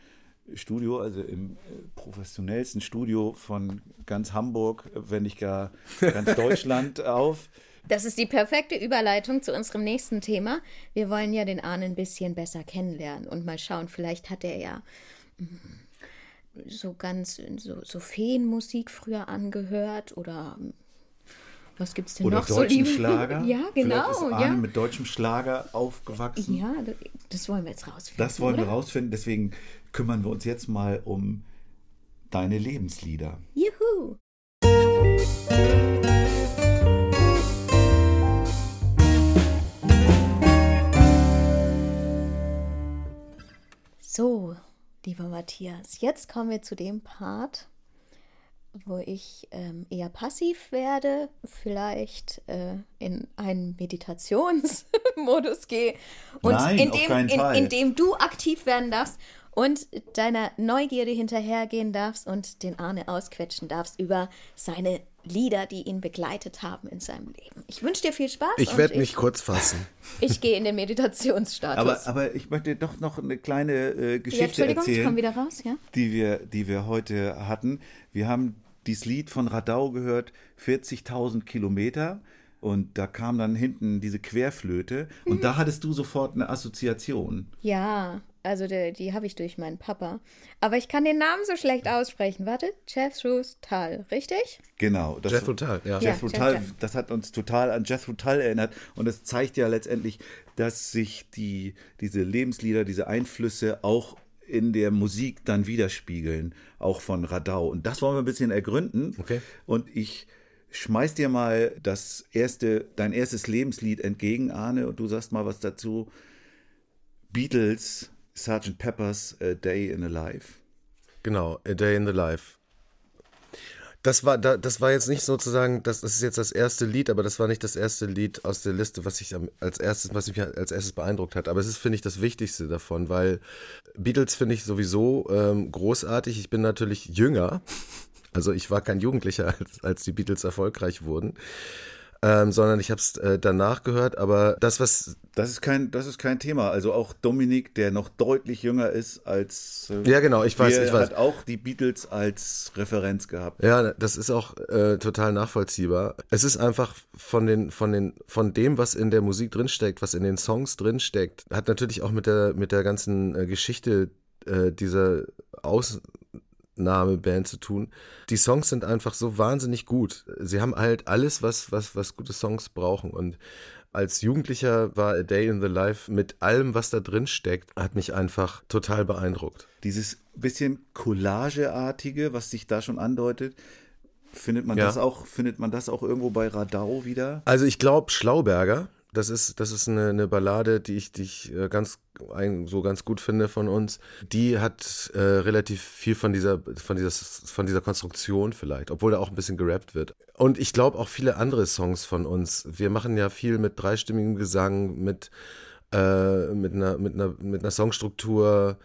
Studio, 0.54 1.00
also 1.02 1.22
im 1.22 1.52
äh, 1.52 1.56
professionellsten 1.96 2.80
Studio 2.80 3.34
von 3.34 3.82
ganz 4.06 4.32
Hamburg, 4.32 4.90
wenn 4.96 5.24
nicht 5.24 5.40
gar 5.40 5.72
ganz 6.00 6.36
Deutschland 6.36 7.04
auf. 7.06 7.50
Das 7.86 8.06
ist 8.06 8.18
die 8.18 8.26
perfekte 8.28 8.76
Überleitung 8.76 9.42
zu 9.44 9.54
unserem 9.54 9.84
nächsten 9.84 10.22
Thema. 10.22 10.62
Wir 10.94 11.10
wollen 11.10 11.34
ja 11.34 11.44
den 11.44 11.60
Arne 11.60 11.84
ein 11.84 11.96
bisschen 11.96 12.34
besser 12.34 12.64
kennenlernen 12.64 13.28
und 13.28 13.46
mal 13.46 13.60
schauen, 13.60 13.90
vielleicht 13.90 14.30
hat 14.30 14.46
er 14.46 14.56
ja 14.58 14.82
so 16.68 16.94
ganz 16.98 17.42
so, 17.58 17.82
so 17.84 18.00
Feenmusik 18.00 18.92
früher 18.92 19.28
angehört 19.28 20.16
oder 20.18 20.56
mm, 20.60 20.74
was 21.78 21.96
gibt's 21.96 22.16
denn 22.16 22.28
Oder 22.28 22.38
noch 22.38 22.48
so 22.48 22.56
deutschen 22.58 22.78
liebe? 22.86 22.90
Schlager. 22.90 23.44
Ja, 23.46 23.58
Vielleicht 23.74 23.76
genau. 23.76 24.12
ist 24.12 24.22
Arne 24.22 24.46
Ja. 24.46 24.54
mit 24.54 24.76
deutschem 24.76 25.06
Schlager 25.06 25.70
aufgewachsen. 25.74 26.56
ja, 26.56 26.74
das- 26.86 26.96
das 27.30 27.50
wollen 27.50 27.64
wir 27.66 27.72
jetzt 27.72 27.88
rausfinden. 27.88 28.18
Das 28.24 28.40
wollen 28.40 28.56
oder? 28.56 28.66
wir 28.66 28.70
rausfinden. 28.70 29.10
Deswegen 29.12 29.52
kümmern 29.92 30.24
wir 30.24 30.30
uns 30.30 30.44
jetzt 30.46 30.68
mal 30.68 31.02
um 31.04 31.44
deine 32.30 32.60
Lebenslieder. 32.60 33.40
Juhu. 33.56 34.18
So, 44.02 44.56
lieber 45.06 45.26
Matthias, 45.26 46.02
jetzt 46.02 46.30
kommen 46.30 46.50
wir 46.50 46.62
zu 46.62 46.76
dem 46.76 47.02
Part, 47.02 47.68
wo 48.86 48.98
ich 48.98 49.48
ähm, 49.52 49.86
eher 49.90 50.10
passiv 50.10 50.72
werde, 50.72 51.30
vielleicht 51.46 52.42
äh, 52.48 52.76
in 53.00 53.28
einen 53.36 53.76
Meditationsmodus 53.80 55.68
gehe. 55.68 55.96
Und 56.42 56.54
Nein, 56.54 56.80
in, 56.80 56.92
dem, 56.92 57.28
in, 57.28 57.40
in 57.56 57.70
dem 57.70 57.96
du 57.96 58.16
aktiv 58.16 58.66
werden 58.66 58.90
darfst 58.90 59.20
und 59.52 59.88
deiner 60.18 60.52
Neugierde 60.58 61.12
hinterhergehen 61.12 61.94
darfst 61.94 62.28
und 62.28 62.64
den 62.64 62.80
Arne 62.80 63.08
ausquetschen 63.08 63.68
darfst 63.68 64.00
über 64.00 64.30
seine 64.56 65.02
Lieder, 65.26 65.66
die 65.66 65.84
ihn 65.84 66.02
begleitet 66.02 66.62
haben 66.64 66.88
in 66.90 67.00
seinem 67.00 67.28
Leben. 67.28 67.64
Ich 67.68 67.82
wünsche 67.84 68.02
dir 68.02 68.14
viel 68.14 68.30
Spaß. 68.30 68.50
Ich 68.58 68.78
werde 68.78 68.98
mich 68.98 69.16
kurz 69.16 69.42
fassen. 69.42 69.86
Ich 70.20 70.42
gehe 70.42 70.58
in 70.58 70.64
den 70.66 70.76
Meditationsstatus. 70.76 71.78
Aber, 71.80 72.08
aber 72.08 72.36
ich 72.36 72.50
möchte 72.50 72.76
doch 72.76 73.00
noch 73.00 73.18
eine 73.18 73.38
kleine 73.38 73.74
äh, 73.74 74.12
ja, 74.14 74.18
Geschichte 74.20 74.46
Entschuldigung, 74.46 74.84
ich 74.84 74.90
erzählen. 74.90 75.06
komme 75.06 75.18
wieder 75.18 75.36
raus, 75.36 75.64
ja? 75.64 75.76
die 75.96 76.12
wir, 76.12 76.38
die 76.40 76.68
wir 76.68 76.86
heute 76.88 77.48
hatten. 77.48 77.80
Wir 78.12 78.28
haben 78.28 78.56
dieses 78.86 79.06
Lied 79.06 79.30
von 79.30 79.48
Radau 79.48 79.92
gehört, 79.92 80.34
40.000 80.64 81.44
Kilometer. 81.46 82.22
Und 82.60 82.98
da 82.98 83.08
kam 83.08 83.38
dann 83.38 83.56
hinten 83.56 84.00
diese 84.00 84.20
Querflöte. 84.20 85.08
Und 85.26 85.38
Mhm. 85.38 85.42
da 85.42 85.58
hattest 85.58 85.84
du 85.84 85.92
sofort 85.94 86.36
eine 86.36 86.50
Assoziation. 86.50 87.48
Ja, 87.62 88.22
also 88.44 88.68
die, 88.68 88.92
die 88.92 89.14
habe 89.14 89.26
ich 89.26 89.36
durch 89.36 89.58
meinen 89.58 89.78
Papa. 89.78 90.20
Aber 90.60 90.76
ich 90.76 90.90
kann 90.90 91.06
den 91.06 91.18
Namen 91.18 91.44
so 91.46 91.56
schlecht 91.56 91.88
aussprechen. 91.88 92.46
Warte, 92.46 92.74
Jethro's 92.88 93.58
Tal, 93.62 94.06
richtig? 94.12 94.60
Genau. 94.78 95.20
Das, 95.22 95.32
Jethro 95.32 95.54
Tull, 95.54 95.82
ja. 95.86 96.00
Ja. 96.00 96.00
Jethro 96.00 96.28
Jethro 96.28 96.38
Tull, 96.38 96.54
Tull. 96.56 96.76
das 96.80 96.96
hat 96.96 97.10
uns 97.10 97.32
total 97.32 97.72
an 97.72 97.86
Jethro 97.86 98.14
Tull 98.14 98.42
erinnert. 98.42 98.74
Und 98.96 99.08
es 99.08 99.24
zeigt 99.24 99.56
ja 99.56 99.68
letztendlich, 99.68 100.20
dass 100.58 100.92
sich 100.92 101.26
die, 101.36 101.74
diese 102.02 102.22
Lebenslieder, 102.22 102.84
diese 102.84 103.08
Einflüsse 103.08 103.84
auch 103.84 104.18
in 104.46 104.74
der 104.74 104.92
Musik 104.92 105.46
dann 105.46 105.66
widerspiegeln, 105.66 106.54
auch 106.80 107.00
von 107.00 107.24
Radau. 107.24 107.70
Und 107.70 107.86
das 107.86 108.02
wollen 108.02 108.16
wir 108.16 108.22
ein 108.22 108.26
bisschen 108.26 108.52
ergründen. 108.52 109.16
Okay. 109.18 109.42
Und 109.66 109.88
ich 109.96 110.28
schmeiß 110.70 111.14
dir 111.14 111.30
mal 111.30 111.72
das 111.82 112.26
erste, 112.32 112.86
dein 112.96 113.14
erstes 113.14 113.48
Lebenslied 113.48 114.02
entgegen, 114.02 114.52
Arne, 114.52 114.88
und 114.88 115.00
du 115.00 115.08
sagst 115.08 115.32
mal 115.32 115.46
was 115.46 115.60
dazu. 115.60 116.12
Beatles, 117.32 118.12
Sgt. 118.36 118.78
Pepper's 118.78 119.36
A 119.42 119.54
Day 119.54 119.90
in 119.90 120.04
a 120.04 120.08
Life. 120.08 120.56
Genau, 121.24 121.60
A 121.66 121.74
Day 121.74 121.96
in 121.96 122.06
the 122.06 122.12
Life. 122.12 122.58
Das 124.04 124.26
war, 124.26 124.38
da, 124.38 124.58
das 124.58 124.82
war 124.82 124.92
jetzt 124.92 125.08
nicht 125.08 125.24
sozusagen, 125.24 125.82
das, 125.82 126.04
ist 126.04 126.22
jetzt 126.22 126.38
das 126.38 126.52
erste 126.52 126.86
Lied, 126.86 127.10
aber 127.10 127.24
das 127.24 127.40
war 127.40 127.48
nicht 127.48 127.64
das 127.64 127.78
erste 127.78 128.06
Lied 128.06 128.44
aus 128.44 128.62
der 128.62 128.74
Liste, 128.74 129.06
was 129.06 129.22
ich 129.22 129.34
als 129.62 129.78
erstes, 129.78 130.14
was 130.14 130.28
mich 130.28 130.42
als 130.42 130.72
erstes 130.72 130.92
beeindruckt 130.92 131.38
hat. 131.38 131.48
Aber 131.48 131.62
es 131.62 131.68
ist, 131.68 131.78
finde 131.78 131.96
ich, 131.96 132.02
das 132.02 132.20
Wichtigste 132.20 132.68
davon, 132.68 133.08
weil 133.08 133.40
Beatles 133.96 134.36
finde 134.36 134.56
ich 134.56 134.66
sowieso 134.66 135.26
ähm, 135.30 135.72
großartig. 135.72 136.38
Ich 136.38 136.50
bin 136.50 136.60
natürlich 136.60 137.06
jünger, 137.06 137.62
also 138.34 138.52
ich 138.52 138.70
war 138.70 138.82
kein 138.82 139.00
Jugendlicher, 139.00 139.56
als, 139.60 139.84
als 139.84 140.04
die 140.04 140.12
Beatles 140.12 140.44
erfolgreich 140.44 141.04
wurden, 141.06 141.36
ähm, 142.24 142.54
sondern 142.54 142.80
ich 142.80 142.90
habe 142.90 143.00
es 143.00 143.18
äh, 143.18 143.38
danach 143.38 143.84
gehört. 143.84 144.18
Aber 144.18 144.56
das, 144.62 144.80
was 144.80 145.18
Das 145.36 145.50
ist 145.50 145.62
kein, 145.62 145.92
das 145.92 146.08
ist 146.08 146.18
kein 146.18 146.40
Thema. 146.40 146.70
Also 146.72 146.94
auch 146.94 147.12
Dominik, 147.12 147.76
der 147.76 147.92
noch 147.92 148.08
deutlich 148.08 148.64
jünger 148.64 148.90
ist 148.90 149.28
als 149.28 149.92
äh, 149.92 150.10
Ja, 150.10 150.22
genau, 150.22 150.46
ich 150.46 150.58
weiß, 150.58 150.78
ich 150.78 150.94
weiß. 150.94 151.10
hat 151.12 151.16
auch 151.16 151.44
die 151.44 151.58
Beatles 151.58 152.10
als 152.10 152.72
Referenz 152.78 153.28
gehabt. 153.28 153.62
Ja, 153.62 153.92
das 153.94 154.16
ist 154.16 154.30
auch 154.30 154.56
äh, 154.70 154.98
total 155.00 155.34
nachvollziehbar. 155.34 156.16
Es 156.30 156.46
ist 156.46 156.56
einfach 156.58 156.96
von 157.14 157.46
den, 157.46 157.72
von 157.72 157.92
den, 157.92 158.14
von 158.26 158.54
dem, 158.54 158.78
was 158.78 158.96
in 158.96 159.12
der 159.12 159.22
Musik 159.22 159.52
drinsteckt, 159.52 160.02
was 160.02 160.14
in 160.14 160.24
den 160.24 160.38
Songs 160.38 160.78
drinsteckt, 160.78 161.46
hat 161.52 161.68
natürlich 161.68 162.02
auch 162.02 162.12
mit 162.12 162.26
der, 162.26 162.54
mit 162.54 162.72
der 162.72 162.84
ganzen 162.84 163.36
äh, 163.36 163.46
Geschichte 163.46 164.10
äh, 164.46 164.72
dieser 166.78 166.92
Ausnahmeband 166.94 167.48
zu 167.48 167.58
tun. 167.58 167.90
Die 168.30 168.38
Songs 168.38 168.70
sind 168.70 168.84
einfach 168.84 169.14
so 169.14 169.38
wahnsinnig 169.38 169.86
gut. 169.86 170.26
Sie 170.40 170.62
haben 170.62 170.76
halt 170.76 171.08
alles, 171.08 171.42
was, 171.42 171.72
was, 171.72 171.96
was 171.96 172.16
gute 172.16 172.34
Songs 172.34 172.70
brauchen 172.70 173.12
und 173.12 173.38
als 173.92 174.22
Jugendlicher 174.22 174.96
war 174.98 175.14
A 175.14 175.22
Day 175.22 175.48
in 175.48 175.62
the 175.62 175.68
Life 175.68 176.12
mit 176.12 176.38
allem, 176.42 176.74
was 176.74 176.90
da 176.90 177.00
drin 177.00 177.28
steckt, 177.28 177.70
hat 177.76 177.94
mich 177.94 178.16
einfach 178.16 178.64
total 178.68 179.06
beeindruckt. 179.06 179.68
Dieses 179.84 180.18
bisschen 180.36 180.84
Collageartige, 180.96 182.34
was 182.34 182.50
sich 182.50 182.66
da 182.66 182.82
schon 182.82 182.98
andeutet, 182.98 183.56
findet 184.32 184.66
man 184.66 184.80
Ja. 184.80 184.86
das 184.86 184.98
auch, 184.98 185.28
findet 185.28 185.60
man 185.60 185.70
das 185.70 185.90
auch 185.90 186.02
irgendwo 186.02 186.32
bei 186.32 186.48
Radau 186.48 187.06
wieder? 187.06 187.44
Also 187.46 187.66
ich 187.66 187.78
glaube 187.78 188.10
Schlauberger, 188.12 188.88
das 189.14 189.30
ist, 189.30 189.60
das 189.60 189.72
ist 189.72 189.88
eine, 189.88 190.10
eine 190.10 190.28
Ballade, 190.28 190.80
die 190.80 190.98
ich, 190.98 191.12
die 191.12 191.24
ich 191.24 191.54
äh, 191.54 191.70
ganz, 191.70 192.00
so 192.66 192.82
ganz 192.82 193.06
gut 193.06 193.22
finde 193.22 193.48
von 193.48 193.68
uns. 193.68 194.00
Die 194.32 194.60
hat 194.60 195.12
äh, 195.14 195.20
relativ 195.20 195.82
viel 195.82 196.16
von 196.16 196.34
dieser, 196.34 196.62
von, 196.78 196.96
dieser, 196.96 197.12
von 197.12 197.66
dieser 197.66 197.82
Konstruktion 197.82 198.54
vielleicht, 198.54 198.92
obwohl 198.92 199.12
da 199.12 199.20
auch 199.20 199.30
ein 199.30 199.36
bisschen 199.36 199.58
gerappt 199.58 199.96
wird. 199.96 200.16
Und 200.36 200.58
ich 200.58 200.74
glaube 200.74 200.98
auch 200.98 201.08
viele 201.08 201.38
andere 201.38 201.66
Songs 201.66 202.06
von 202.06 202.26
uns. 202.26 202.68
Wir 202.70 202.90
machen 202.90 203.16
ja 203.18 203.30
viel 203.30 203.58
mit 203.60 203.74
dreistimmigem 203.76 204.36
Gesang, 204.36 204.98
mit, 204.98 205.30
äh, 205.92 206.48
mit, 206.54 206.74
einer, 206.74 206.98
mit, 206.98 207.14
einer, 207.14 207.36
mit 207.40 207.62
einer 207.62 207.72
Songstruktur 207.72 208.78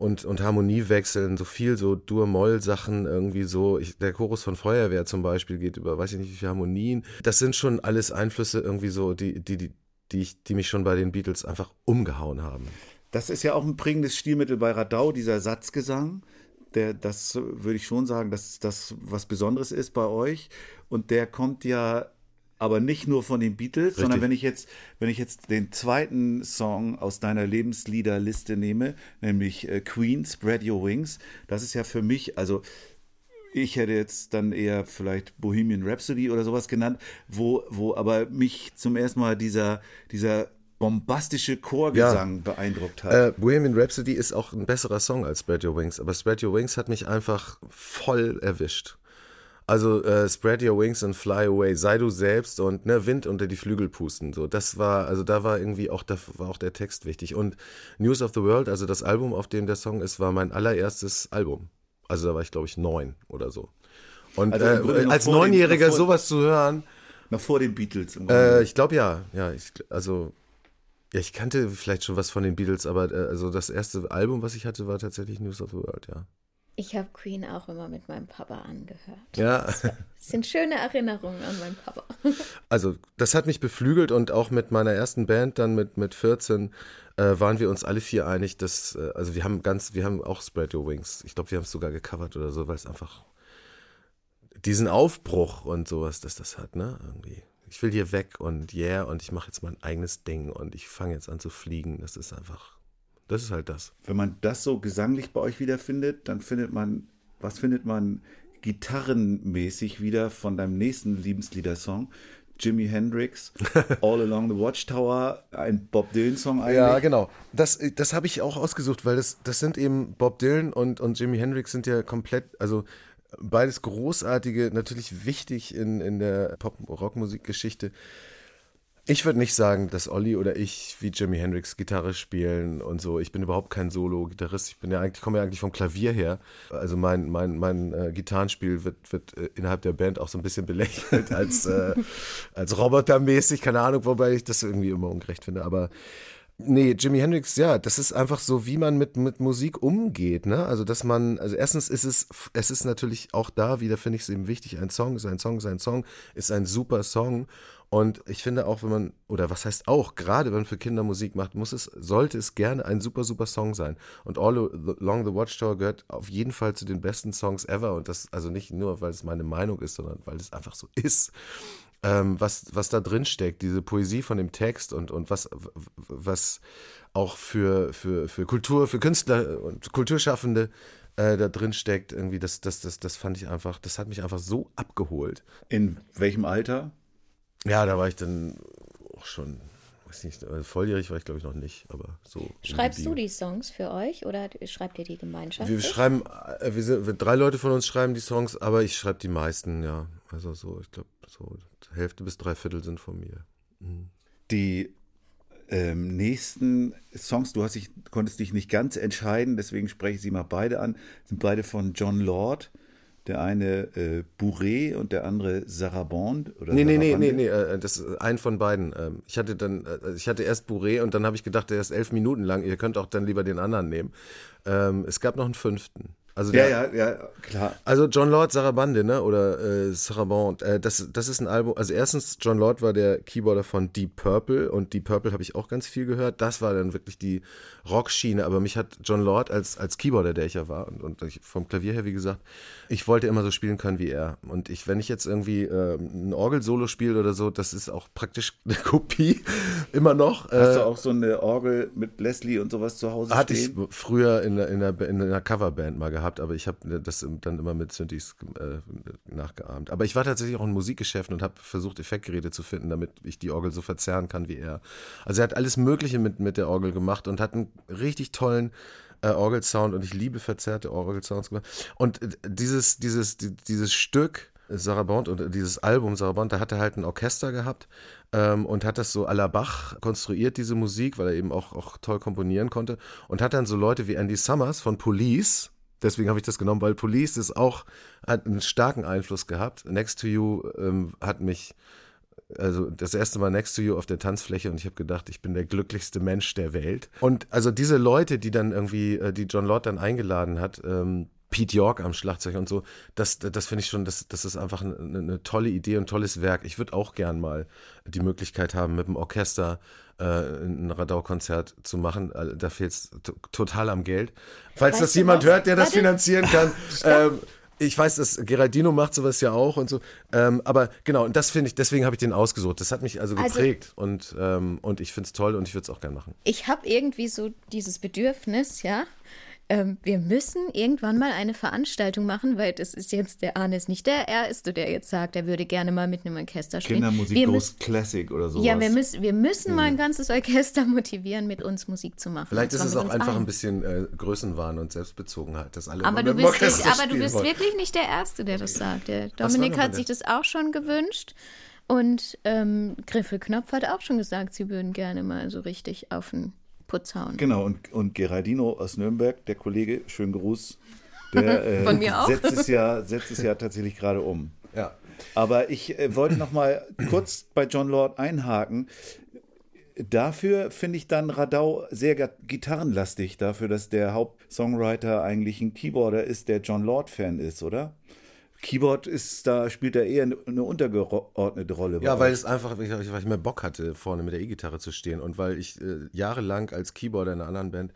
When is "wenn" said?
24.22-24.32, 24.98-25.08, 104.04-104.16, 158.82-158.90, 160.50-160.60, 244.88-245.00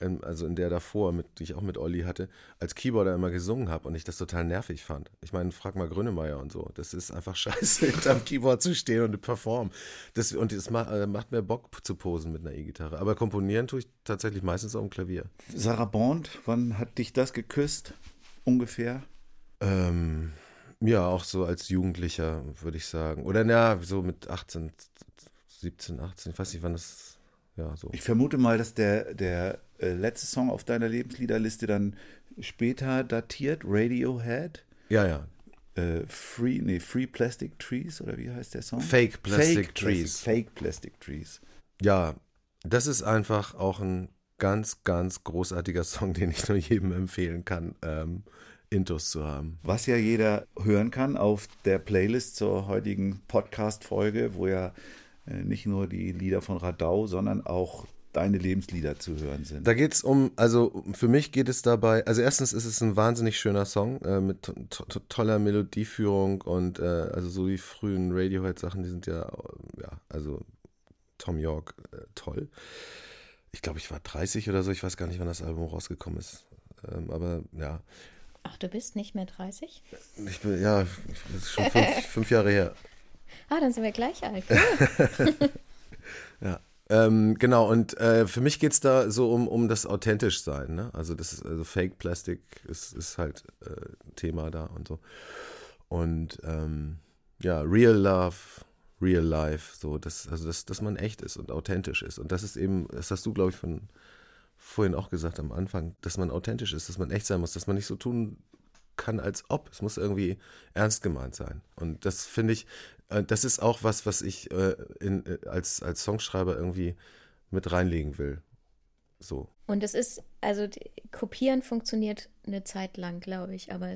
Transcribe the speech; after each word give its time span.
ähm, 0.00 0.20
also 0.22 0.46
in 0.46 0.54
der 0.54 0.70
davor, 0.70 1.12
mit, 1.12 1.26
die 1.38 1.44
ich 1.44 1.54
auch 1.54 1.62
mit 1.62 1.78
Olli 1.78 2.02
hatte, 2.02 2.28
als 2.60 2.74
Keyboarder 2.74 3.14
immer 3.14 3.30
gesungen 3.30 3.68
habe 3.68 3.88
und 3.88 3.94
ich 3.94 4.04
das 4.04 4.16
total 4.16 4.44
nervig 4.44 4.84
fand. 4.84 5.10
Ich 5.20 5.32
meine, 5.32 5.50
frag 5.50 5.74
mal 5.74 5.88
Grönemeyer 5.88 6.38
und 6.38 6.52
so. 6.52 6.70
Das 6.74 6.94
ist 6.94 7.10
einfach 7.10 7.36
scheiße, 7.36 7.86
hinterm 7.86 8.24
Keyboard 8.24 8.62
zu 8.62 8.74
stehen 8.74 9.02
und 9.02 9.20
performen. 9.20 9.72
Das, 10.14 10.32
und 10.32 10.52
es 10.52 10.70
macht, 10.70 10.90
äh, 10.90 11.06
macht 11.06 11.32
mehr 11.32 11.42
Bock 11.42 11.68
zu 11.82 11.96
posen 11.96 12.32
mit 12.32 12.42
einer 12.42 12.54
E-Gitarre. 12.54 12.98
Aber 12.98 13.14
komponieren 13.14 13.66
tue 13.66 13.80
ich 13.80 13.88
tatsächlich 14.04 14.42
meistens 14.42 14.76
auf 14.76 14.82
dem 14.82 14.90
Klavier. 14.90 15.24
Sarah 15.54 15.86
Bond, 15.86 16.30
wann 16.46 16.78
hat 16.78 16.98
dich 16.98 17.12
das 17.12 17.32
geküsst? 17.32 17.94
Ungefähr? 18.44 19.02
Ähm, 19.64 20.32
ja, 20.80 21.06
auch 21.06 21.24
so 21.24 21.44
als 21.44 21.68
Jugendlicher, 21.68 22.42
würde 22.60 22.76
ich 22.76 22.86
sagen. 22.86 23.24
Oder 23.24 23.44
na, 23.44 23.78
so 23.82 24.02
mit 24.02 24.28
18, 24.28 24.72
17, 25.48 26.00
18, 26.00 26.32
ich 26.32 26.38
weiß 26.38 26.52
nicht, 26.52 26.62
wann 26.62 26.72
das, 26.72 27.18
ja, 27.56 27.74
so. 27.76 27.88
Ich 27.92 28.02
vermute 28.02 28.36
mal, 28.36 28.58
dass 28.58 28.74
der, 28.74 29.14
der 29.14 29.58
äh, 29.78 29.92
letzte 29.92 30.26
Song 30.26 30.50
auf 30.50 30.64
deiner 30.64 30.88
Lebensliederliste 30.88 31.66
dann 31.66 31.96
später 32.40 33.04
datiert, 33.04 33.62
Radiohead. 33.64 34.64
Ja, 34.88 35.06
ja. 35.06 35.26
Äh, 35.74 36.06
Free, 36.06 36.60
nee, 36.60 36.80
Free 36.80 37.06
Plastic 37.06 37.58
Trees 37.58 38.00
oder 38.00 38.16
wie 38.18 38.30
heißt 38.30 38.54
der 38.54 38.62
Song? 38.62 38.80
Fake 38.80 39.22
Plastic 39.22 39.54
Fake 39.54 39.74
Trees. 39.74 39.98
Plastic, 39.98 40.24
Fake 40.24 40.54
Plastic 40.54 41.00
Trees. 41.00 41.40
Ja, 41.80 42.14
das 42.62 42.86
ist 42.86 43.02
einfach 43.02 43.54
auch 43.54 43.80
ein 43.80 44.08
ganz, 44.38 44.84
ganz 44.84 45.24
großartiger 45.24 45.84
Song, 45.84 46.12
den 46.12 46.30
ich 46.30 46.48
nur 46.48 46.58
jedem 46.58 46.92
empfehlen 46.92 47.44
kann, 47.44 47.74
ähm, 47.82 48.22
Intus 48.74 49.10
zu 49.10 49.24
haben. 49.24 49.58
Was 49.62 49.86
ja 49.86 49.96
jeder 49.96 50.46
hören 50.60 50.90
kann 50.90 51.16
auf 51.16 51.46
der 51.64 51.78
Playlist 51.78 52.36
zur 52.36 52.66
heutigen 52.66 53.22
Podcast-Folge, 53.28 54.34
wo 54.34 54.48
ja 54.48 54.74
äh, 55.26 55.34
nicht 55.44 55.66
nur 55.66 55.86
die 55.86 56.10
Lieder 56.10 56.42
von 56.42 56.56
Radau, 56.56 57.06
sondern 57.06 57.46
auch 57.46 57.86
deine 58.12 58.38
Lebenslieder 58.38 58.98
zu 58.98 59.16
hören 59.16 59.44
sind. 59.44 59.66
Da 59.66 59.74
geht 59.74 59.94
es 59.94 60.02
um, 60.02 60.32
also 60.36 60.84
für 60.92 61.08
mich 61.08 61.32
geht 61.32 61.48
es 61.48 61.62
dabei, 61.62 62.04
also 62.06 62.20
erstens 62.20 62.52
ist 62.52 62.64
es 62.64 62.80
ein 62.80 62.96
wahnsinnig 62.96 63.38
schöner 63.38 63.64
Song 63.64 64.00
äh, 64.02 64.20
mit 64.20 64.42
to 64.42 64.84
to 64.84 65.00
toller 65.08 65.38
Melodieführung 65.38 66.40
und 66.42 66.78
äh, 66.78 66.82
also 66.82 67.28
so 67.28 67.46
die 67.46 67.58
frühen 67.58 68.12
Radiohead-Sachen, 68.12 68.82
die 68.82 68.88
sind 68.88 69.06
ja, 69.06 69.22
äh, 69.22 69.82
ja, 69.82 70.00
also 70.08 70.40
Tom 71.18 71.38
York, 71.38 71.74
äh, 71.92 71.98
toll. 72.14 72.48
Ich 73.52 73.62
glaube, 73.62 73.78
ich 73.78 73.90
war 73.90 74.00
30 74.00 74.48
oder 74.48 74.62
so, 74.64 74.72
ich 74.72 74.82
weiß 74.82 74.96
gar 74.96 75.06
nicht, 75.06 75.20
wann 75.20 75.28
das 75.28 75.42
Album 75.42 75.66
rausgekommen 75.66 76.18
ist. 76.18 76.44
Ähm, 76.88 77.10
aber 77.10 77.42
ja, 77.52 77.80
Ach, 78.44 78.56
du 78.58 78.68
bist 78.68 78.94
nicht 78.94 79.14
mehr 79.14 79.26
30? 79.26 79.82
ich 80.26 80.40
bin, 80.40 80.62
ja, 80.62 80.86
das 81.32 81.42
ist 81.42 81.50
schon 81.50 81.70
fünf, 81.70 82.06
fünf 82.08 82.30
Jahre 82.30 82.50
her. 82.50 82.74
Ah, 83.48 83.58
dann 83.60 83.72
sind 83.72 83.82
wir 83.82 83.92
gleich 83.92 84.22
alt. 84.22 84.44
Ja. 86.40 86.60
Ähm, 86.90 87.36
genau, 87.38 87.70
und 87.70 87.96
äh, 87.98 88.26
für 88.26 88.42
mich 88.42 88.60
geht 88.60 88.72
es 88.72 88.80
da 88.80 89.10
so 89.10 89.32
um, 89.32 89.48
um 89.48 89.68
das 89.68 89.86
authentisch 89.86 90.42
sein. 90.42 90.74
Ne? 90.74 90.90
Also 90.92 91.14
das 91.14 91.32
ist, 91.32 91.46
also 91.46 91.64
Fake 91.64 91.98
Plastic 91.98 92.40
ist, 92.68 92.92
ist 92.92 93.16
halt 93.16 93.42
äh, 93.64 93.86
Thema 94.16 94.50
da 94.50 94.64
und 94.64 94.86
so. 94.86 94.98
Und 95.88 96.38
ähm, 96.44 96.98
ja, 97.40 97.62
Real 97.62 97.94
Love, 97.94 98.36
Real 99.00 99.24
Life, 99.24 99.76
so, 99.78 99.96
das, 99.96 100.28
also 100.28 100.46
das, 100.46 100.66
dass 100.66 100.82
man 100.82 100.96
echt 100.96 101.22
ist 101.22 101.38
und 101.38 101.50
authentisch 101.50 102.02
ist. 102.02 102.18
Und 102.18 102.32
das 102.32 102.42
ist 102.42 102.56
eben, 102.56 102.86
das 102.88 103.10
hast 103.10 103.24
du, 103.24 103.32
glaube 103.32 103.50
ich, 103.50 103.56
von 103.56 103.88
vorhin 104.64 104.94
auch 104.94 105.10
gesagt 105.10 105.38
am 105.38 105.52
Anfang, 105.52 105.94
dass 106.00 106.16
man 106.16 106.30
authentisch 106.30 106.72
ist, 106.72 106.88
dass 106.88 106.96
man 106.96 107.10
echt 107.10 107.26
sein 107.26 107.38
muss, 107.38 107.52
dass 107.52 107.66
man 107.66 107.76
nicht 107.76 107.86
so 107.86 107.96
tun 107.96 108.38
kann, 108.96 109.20
als 109.20 109.44
ob. 109.50 109.68
Es 109.70 109.82
muss 109.82 109.98
irgendwie 109.98 110.38
ernst 110.72 111.02
gemeint 111.02 111.34
sein. 111.34 111.60
Und 111.76 112.06
das 112.06 112.24
finde 112.24 112.54
ich, 112.54 112.66
äh, 113.10 113.22
das 113.22 113.44
ist 113.44 113.60
auch 113.60 113.82
was, 113.82 114.06
was 114.06 114.22
ich 114.22 114.50
äh, 114.50 114.74
in, 115.00 115.26
äh, 115.26 115.46
als, 115.46 115.82
als 115.82 116.02
Songschreiber 116.02 116.56
irgendwie 116.56 116.96
mit 117.50 117.70
reinlegen 117.70 118.16
will. 118.16 118.42
So. 119.20 119.48
Und 119.66 119.82
es 119.84 119.92
ist, 119.92 120.22
also 120.40 120.66
Kopieren 121.12 121.62
funktioniert 121.62 122.30
eine 122.46 122.64
Zeit 122.64 122.96
lang, 122.96 123.20
glaube 123.20 123.54
ich, 123.54 123.70
aber 123.70 123.94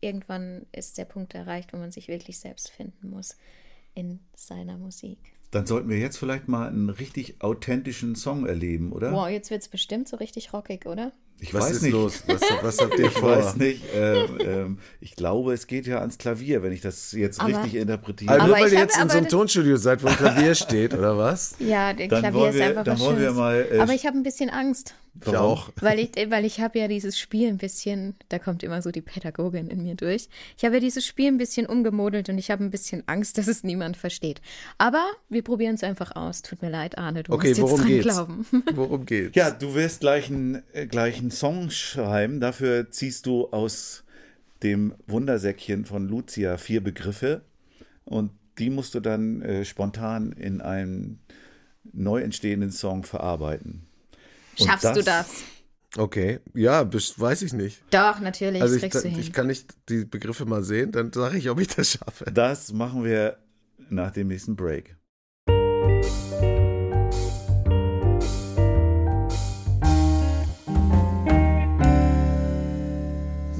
irgendwann 0.00 0.66
ist 0.70 0.98
der 0.98 1.04
Punkt 1.04 1.34
erreicht, 1.34 1.72
wo 1.72 1.78
man 1.78 1.90
sich 1.90 2.06
wirklich 2.06 2.38
selbst 2.38 2.70
finden 2.70 3.10
muss 3.10 3.36
in 3.94 4.20
seiner 4.36 4.78
Musik. 4.78 5.33
Dann 5.54 5.66
sollten 5.66 5.88
wir 5.88 5.98
jetzt 5.98 6.16
vielleicht 6.18 6.48
mal 6.48 6.66
einen 6.68 6.90
richtig 6.90 7.36
authentischen 7.40 8.16
Song 8.16 8.44
erleben, 8.46 8.90
oder? 8.92 9.12
Wow, 9.12 9.28
jetzt 9.28 9.50
wird 9.50 9.62
es 9.62 9.68
bestimmt 9.68 10.08
so 10.08 10.16
richtig 10.16 10.52
rockig, 10.52 10.86
oder? 10.86 11.12
Ich 11.40 11.52
was 11.54 11.64
weiß 11.64 11.72
ist 11.76 11.82
nicht. 11.82 11.92
los? 11.92 12.22
Was, 12.26 12.40
was 12.62 12.78
habt 12.80 12.98
ihr 12.98 13.06
Ich 13.06 13.12
vor? 13.12 13.30
weiß 13.36 13.56
nicht. 13.56 13.82
Ähm, 13.94 14.38
ähm, 14.40 14.78
ich 15.00 15.14
glaube, 15.16 15.52
es 15.52 15.66
geht 15.66 15.86
ja 15.86 15.98
ans 15.98 16.16
Klavier, 16.18 16.62
wenn 16.62 16.72
ich 16.72 16.80
das 16.80 17.12
jetzt 17.12 17.40
Aber- 17.40 17.50
richtig 17.50 17.74
interpretiere. 17.76 18.32
Also 18.32 18.46
nur 18.46 18.54
Aber 18.56 18.62
weil 18.62 18.68
ich 18.68 18.74
ihr 18.74 18.80
habe 18.80 18.90
jetzt 18.90 19.00
in 19.02 19.08
so 19.10 19.16
einem 19.18 19.28
Tonstudio 19.28 19.76
seid, 19.76 20.02
wo 20.02 20.08
ein 20.08 20.16
Klavier 20.16 20.54
steht, 20.54 20.94
oder 20.94 21.16
was? 21.18 21.54
Ja, 21.58 21.92
der 21.92 22.08
Dann 22.08 22.20
Klavier 22.20 22.48
ist 22.50 22.60
einfach 22.60 22.84
dann 22.84 22.94
was 22.94 23.00
wollen 23.04 23.16
wir 23.18 23.22
Schönes. 23.26 23.36
mal, 23.38 23.66
äh, 23.70 23.78
aber 23.78 23.92
ich 23.94 24.06
habe 24.06 24.16
ein 24.16 24.22
bisschen 24.22 24.50
Angst, 24.50 24.94
Ich 25.22 25.36
auch. 25.36 25.70
weil 25.80 25.98
ich, 26.00 26.10
weil 26.30 26.44
ich 26.44 26.60
habe 26.60 26.78
ja 26.78 26.88
dieses 26.88 27.18
Spiel 27.18 27.48
ein 27.48 27.58
bisschen, 27.58 28.14
da 28.28 28.38
kommt 28.38 28.62
immer 28.62 28.82
so 28.82 28.90
die 28.90 29.00
Pädagogin 29.00 29.68
in 29.68 29.82
mir 29.82 29.94
durch. 29.94 30.28
Ich 30.58 30.64
habe 30.64 30.74
ja 30.74 30.80
dieses 30.80 31.06
Spiel 31.06 31.28
ein 31.28 31.38
bisschen 31.38 31.66
umgemodelt 31.66 32.28
und 32.28 32.38
ich 32.38 32.50
habe 32.50 32.64
ein 32.64 32.70
bisschen 32.70 33.02
Angst, 33.06 33.38
dass 33.38 33.46
es 33.46 33.62
niemand 33.64 33.96
versteht. 33.96 34.40
Aber 34.78 35.04
wir 35.28 35.42
probieren 35.42 35.76
es 35.76 35.84
einfach 35.84 36.16
aus. 36.16 36.42
Tut 36.42 36.62
mir 36.62 36.70
leid, 36.70 36.98
Arne, 36.98 37.22
du 37.22 37.32
Okay, 37.32 37.48
musst 37.48 37.58
jetzt 37.58 37.62
worum 37.62 37.78
dran 37.80 37.88
geht's? 37.88 38.04
glauben. 38.04 38.46
Worum 38.74 39.06
geht's? 39.06 39.36
Ja, 39.36 39.50
du 39.50 39.74
wirst 39.74 40.00
gleich 40.00 40.28
einen, 40.28 40.62
äh, 40.72 40.86
gleich 40.86 41.18
einen 41.18 41.30
Song 41.30 41.70
schreiben. 41.70 42.40
Dafür 42.40 42.90
ziehst 42.90 43.26
du 43.26 43.48
aus 43.50 44.04
dem 44.62 44.94
Wundersäckchen 45.06 45.84
von 45.84 46.08
Lucia 46.08 46.56
vier 46.56 46.82
Begriffe 46.82 47.42
und 48.04 48.30
die 48.58 48.70
musst 48.70 48.94
du 48.94 49.00
dann 49.00 49.42
äh, 49.42 49.64
spontan 49.64 50.32
in 50.32 50.60
einen 50.60 51.20
neu 51.92 52.20
entstehenden 52.20 52.70
Song 52.70 53.02
verarbeiten. 53.04 53.86
Schaffst 54.58 54.96
du 54.96 55.02
das? 55.02 55.42
Okay, 55.96 56.40
ja, 56.54 56.84
weiß 56.92 57.42
ich 57.42 57.52
nicht. 57.52 57.82
Doch, 57.90 58.18
natürlich, 58.18 58.60
Also 58.60 58.74
das 58.74 58.82
ich, 58.82 58.90
kriegst 58.90 59.04
du 59.04 59.08
hin. 59.08 59.20
ich 59.20 59.32
kann 59.32 59.46
nicht 59.46 59.74
die 59.88 60.04
Begriffe 60.04 60.44
mal 60.44 60.64
sehen, 60.64 60.90
dann 60.90 61.12
sage 61.12 61.38
ich, 61.38 61.50
ob 61.50 61.60
ich 61.60 61.68
das 61.68 61.92
schaffe. 61.92 62.24
Das 62.32 62.72
machen 62.72 63.04
wir 63.04 63.38
nach 63.90 64.10
dem 64.10 64.28
nächsten 64.28 64.56
Break. 64.56 64.96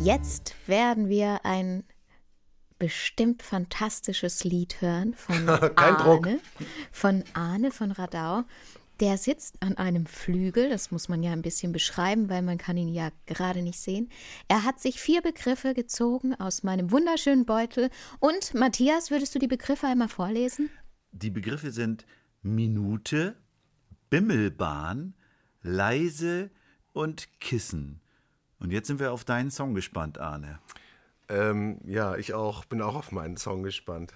Jetzt 0.03 0.55
werden 0.67 1.09
wir 1.09 1.41
ein 1.45 1.85
bestimmt 2.79 3.43
fantastisches 3.43 4.45
Lied 4.45 4.81
hören 4.83 5.15
von 5.15 5.47
Kein 5.77 5.97
Druck. 5.97 6.27
Arne, 6.27 6.41
von 6.93 7.25
Arne 7.33 7.71
von 7.71 7.91
Radau. 7.91 8.43
Der 9.01 9.19
sitzt 9.19 9.61
an 9.61 9.77
einem 9.77 10.07
Flügel, 10.07 10.69
das 10.69 10.91
muss 10.91 11.09
man 11.09 11.23
ja 11.23 11.33
ein 11.33 11.43
bisschen 11.43 11.73
beschreiben, 11.73 12.29
weil 12.29 12.43
man 12.43 12.59
kann 12.59 12.77
ihn 12.77 12.89
ja 12.89 13.11
gerade 13.27 13.63
nicht 13.63 13.81
sehen. 13.81 14.09
Er 14.47 14.65
hat 14.65 14.79
sich 14.79 15.01
vier 15.01 15.21
Begriffe 15.21 15.75
gezogen 15.75 16.35
aus 16.35 16.63
meinem 16.63 16.93
wunderschönen 16.93 17.45
Beutel. 17.45 17.91
Und 18.21 18.55
Matthias, 18.55 19.11
würdest 19.11 19.35
du 19.35 19.41
die 19.41 19.49
Begriffe 19.49 19.89
einmal 19.89 20.09
vorlesen? 20.09 20.71
Die 21.11 21.31
Begriffe 21.31 21.73
sind 21.73 22.07
Minute, 22.43 23.37
Bimmelbahn, 24.11 25.15
leise 25.63 26.51
und 26.93 27.41
Kissen. 27.41 28.01
Und 28.61 28.71
jetzt 28.71 28.87
sind 28.87 29.01
wir 29.01 29.13
auf 29.13 29.25
deinen 29.25 29.51
Song 29.51 29.75
gespannt, 29.75 30.19
Arne. 30.19 30.61
Ähm, 31.29 31.81
ja, 31.85 32.17
ich 32.17 32.35
auch, 32.35 32.65
bin 32.65 32.81
auch 32.81 32.95
auf 32.95 33.13
meinen 33.13 33.37
Song 33.37 33.63
gespannt. 33.63 34.13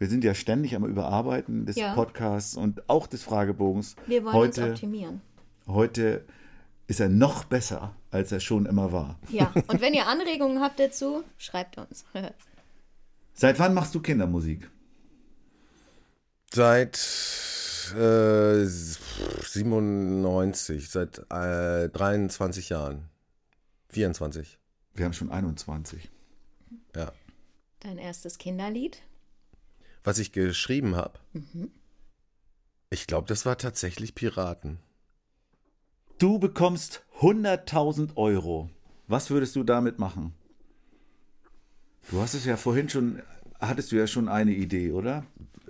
sind 0.09 0.25
ja 0.25 0.35
ständig 0.35 0.75
am 0.75 0.85
Überarbeiten 0.85 1.67
des 1.67 1.77
Ja. 1.77 1.95
Podcasts 1.95 2.57
und 2.57 2.89
auch 2.89 3.07
des 3.07 3.23
Fragebogens. 3.23 3.95
Wir 4.07 4.25
wollen 4.25 4.49
uns 4.49 4.59
heute, 4.59 4.71
optimieren. 4.71 5.21
heute 5.69 6.25
ist 6.91 6.99
er 6.99 7.09
noch 7.09 7.45
besser, 7.45 7.95
als 8.11 8.33
er 8.33 8.41
schon 8.41 8.67
immer 8.67 8.91
war. 8.91 9.17
Ja, 9.31 9.55
und 9.69 9.81
wenn 9.81 9.95
ihr 9.95 10.09
Anregungen 10.09 10.61
habt 10.61 10.81
dazu, 10.81 11.23
schreibt 11.39 11.79
uns. 11.79 12.05
Seit 13.33 13.61
wann 13.61 13.75
machst 13.75 13.95
du 13.95 14.01
Kindermusik? 14.01 14.69
Seit 16.53 16.97
äh, 17.97 18.65
97, 18.65 20.91
seit 20.91 21.21
äh, 21.31 21.89
23 21.89 22.71
Jahren. 22.71 23.09
24, 23.91 24.59
Wir 24.95 25.05
haben 25.05 25.13
schon 25.13 25.31
21. 25.31 26.11
ja. 26.97 27.13
Dein 27.79 27.99
erstes 27.99 28.39
Kinderlied? 28.39 29.01
Was 30.03 30.19
ich 30.19 30.33
geschrieben 30.33 30.97
habe. 30.97 31.21
Ich 32.91 33.07
glaube, 33.07 33.29
das 33.29 33.47
war 33.47 33.59
tatsächlich 33.59 34.17
Piraten. 34.17 34.81
Du 36.21 36.39
bekommst 36.39 37.03
100.000 37.21 38.15
Euro. 38.17 38.69
Was 39.09 39.31
würdest 39.31 39.57
du 39.57 39.65
damit 39.65 39.99
machen? 39.99 40.35
Du 42.11 42.21
hast 42.21 42.35
es 42.35 42.45
ja 42.45 42.59
vorhin 42.59 42.91
schon, 42.91 43.23
hattest 43.59 43.91
du 43.91 43.97
ja 43.97 44.07
schon 44.07 44.29
eine 44.29 44.51
Idee, 44.53 44.93
oder? 44.93 45.25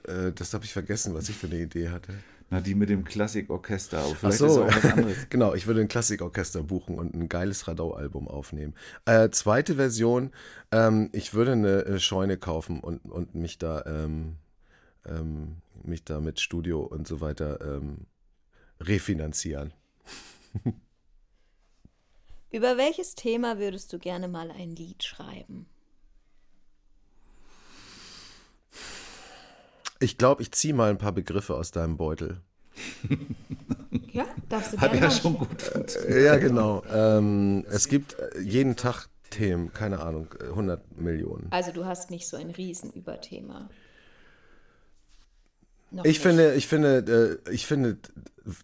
Äh, 0.09 0.33
das 0.33 0.53
habe 0.53 0.65
ich 0.65 0.73
vergessen, 0.73 1.15
was 1.15 1.29
ich 1.29 1.37
für 1.37 1.47
eine 1.47 1.61
Idee 1.61 1.91
hatte. 1.91 2.15
Na, 2.51 2.61
die 2.61 2.75
mit 2.75 2.89
dem 2.89 3.05
Klassikorchester. 3.05 4.03
Vielleicht 4.03 4.39
so, 4.39 4.47
ist 4.47 4.57
auch 4.57 4.67
was 4.67 4.93
anderes. 4.93 5.17
genau, 5.31 5.55
ich 5.55 5.69
würde 5.69 5.83
ein 5.83 5.89
Klassikorchester 5.89 6.65
buchen 6.65 6.99
und 6.99 7.15
ein 7.15 7.29
geiles 7.29 7.69
Radau-Album 7.69 8.27
aufnehmen. 8.27 8.75
Äh, 9.05 9.31
zweite 9.31 9.77
Version, 9.77 10.33
ähm, 10.73 11.11
ich 11.13 11.33
würde 11.33 11.53
eine 11.53 11.85
äh, 11.85 12.01
Scheune 12.01 12.39
kaufen 12.39 12.81
und, 12.81 13.05
und 13.05 13.37
mich 13.37 13.59
da 13.59 13.85
ähm, 13.87 14.35
ähm, 15.07 15.59
mich 15.85 16.03
da 16.03 16.19
mit 16.19 16.41
Studio 16.41 16.81
und 16.81 17.07
so 17.07 17.21
weiter 17.21 17.61
ähm, 17.61 18.07
refinanzieren. 18.81 19.73
Über 22.51 22.77
welches 22.77 23.15
Thema 23.15 23.59
würdest 23.59 23.93
du 23.93 23.99
gerne 23.99 24.27
mal 24.29 24.51
ein 24.51 24.75
Lied 24.75 25.05
schreiben? 25.05 25.67
Ich 30.01 30.19
glaube, 30.19 30.43
ich 30.43 30.51
ziehe 30.53 30.75
mal 30.75 30.91
ein 30.91 30.99
paar 30.99 31.13
Begriffe 31.13 31.55
aus 31.55 31.71
deinem 31.71 31.97
Beutel. 31.97 32.41
Ja, 34.13 34.27
darfst 34.49 34.73
du 34.73 34.79
Hat 34.79 34.91
gerne 34.91 35.07
ja 35.07 35.09
mal. 35.09 35.15
schon 35.21 35.39
gut 35.39 35.63
funktioniert. 35.63 36.23
Ja, 36.25 36.37
genau. 36.37 36.83
Ähm, 36.93 37.65
es 37.69 37.87
gibt 37.89 38.15
äh, 38.19 38.41
jeden 38.41 38.75
Tag 38.77 39.07
Themen, 39.31 39.73
keine 39.73 40.01
Ahnung, 40.01 40.29
äh, 40.41 40.45
100 40.47 41.01
Millionen. 41.01 41.47
Also 41.51 41.71
du 41.73 41.85
hast 41.85 42.11
nicht 42.11 42.29
so 42.29 42.37
ein 42.37 42.51
Riesenüberthema. 42.51 43.69
Noch 45.91 46.05
Ich 46.05 46.13
nicht. 46.13 46.23
finde, 46.23 46.55
ich 46.55 46.67
finde, 46.69 47.41
äh, 47.47 47.51
ich 47.53 47.67
finde 47.67 47.99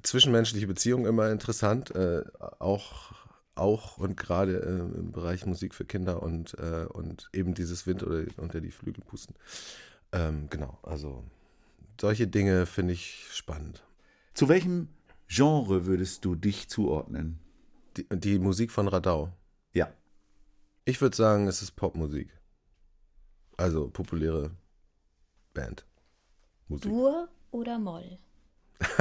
zwischenmenschliche 0.03 0.67
Beziehungen 0.67 1.07
immer 1.07 1.31
interessant, 1.31 1.95
äh, 1.95 2.23
auch, 2.59 3.13
auch 3.55 3.99
und 3.99 4.17
gerade 4.17 4.61
äh, 4.63 4.99
im 4.99 5.13
Bereich 5.13 5.45
Musik 5.47 5.75
für 5.75 5.85
Kinder 5.85 6.23
und, 6.23 6.55
äh, 6.59 6.87
und 6.87 7.29
eben 7.33 7.55
dieses 7.55 7.87
Wind 7.87 8.03
oder 8.03 8.25
unter 8.37 8.61
die 8.61 8.71
Flügel 8.71 9.03
pusten. 9.05 9.35
Ähm, 10.13 10.49
genau, 10.51 10.79
also 10.83 11.25
solche 12.01 12.27
Dinge 12.29 12.67
finde 12.67 12.93
ich 12.93 13.27
spannend. 13.33 13.83
Zu 14.35 14.49
welchem 14.49 14.89
Genre 15.29 15.87
würdest 15.87 16.25
du 16.25 16.35
dich 16.37 16.69
zuordnen? 16.69 17.41
Die, 17.97 18.07
die 18.11 18.39
Musik 18.39 18.71
von 18.71 18.87
Radau. 18.89 19.33
Ja. 19.73 19.89
Ich 20.85 21.01
würde 21.01 21.17
sagen, 21.17 21.49
es 21.49 21.63
ist 21.63 21.73
Popmusik. 21.73 22.29
Also 23.57 23.89
populäre 23.89 24.51
Band. 25.55 25.87
Musik. 26.69 26.91
Dur 26.91 27.29
oder 27.51 27.79
Moll? 27.79 28.19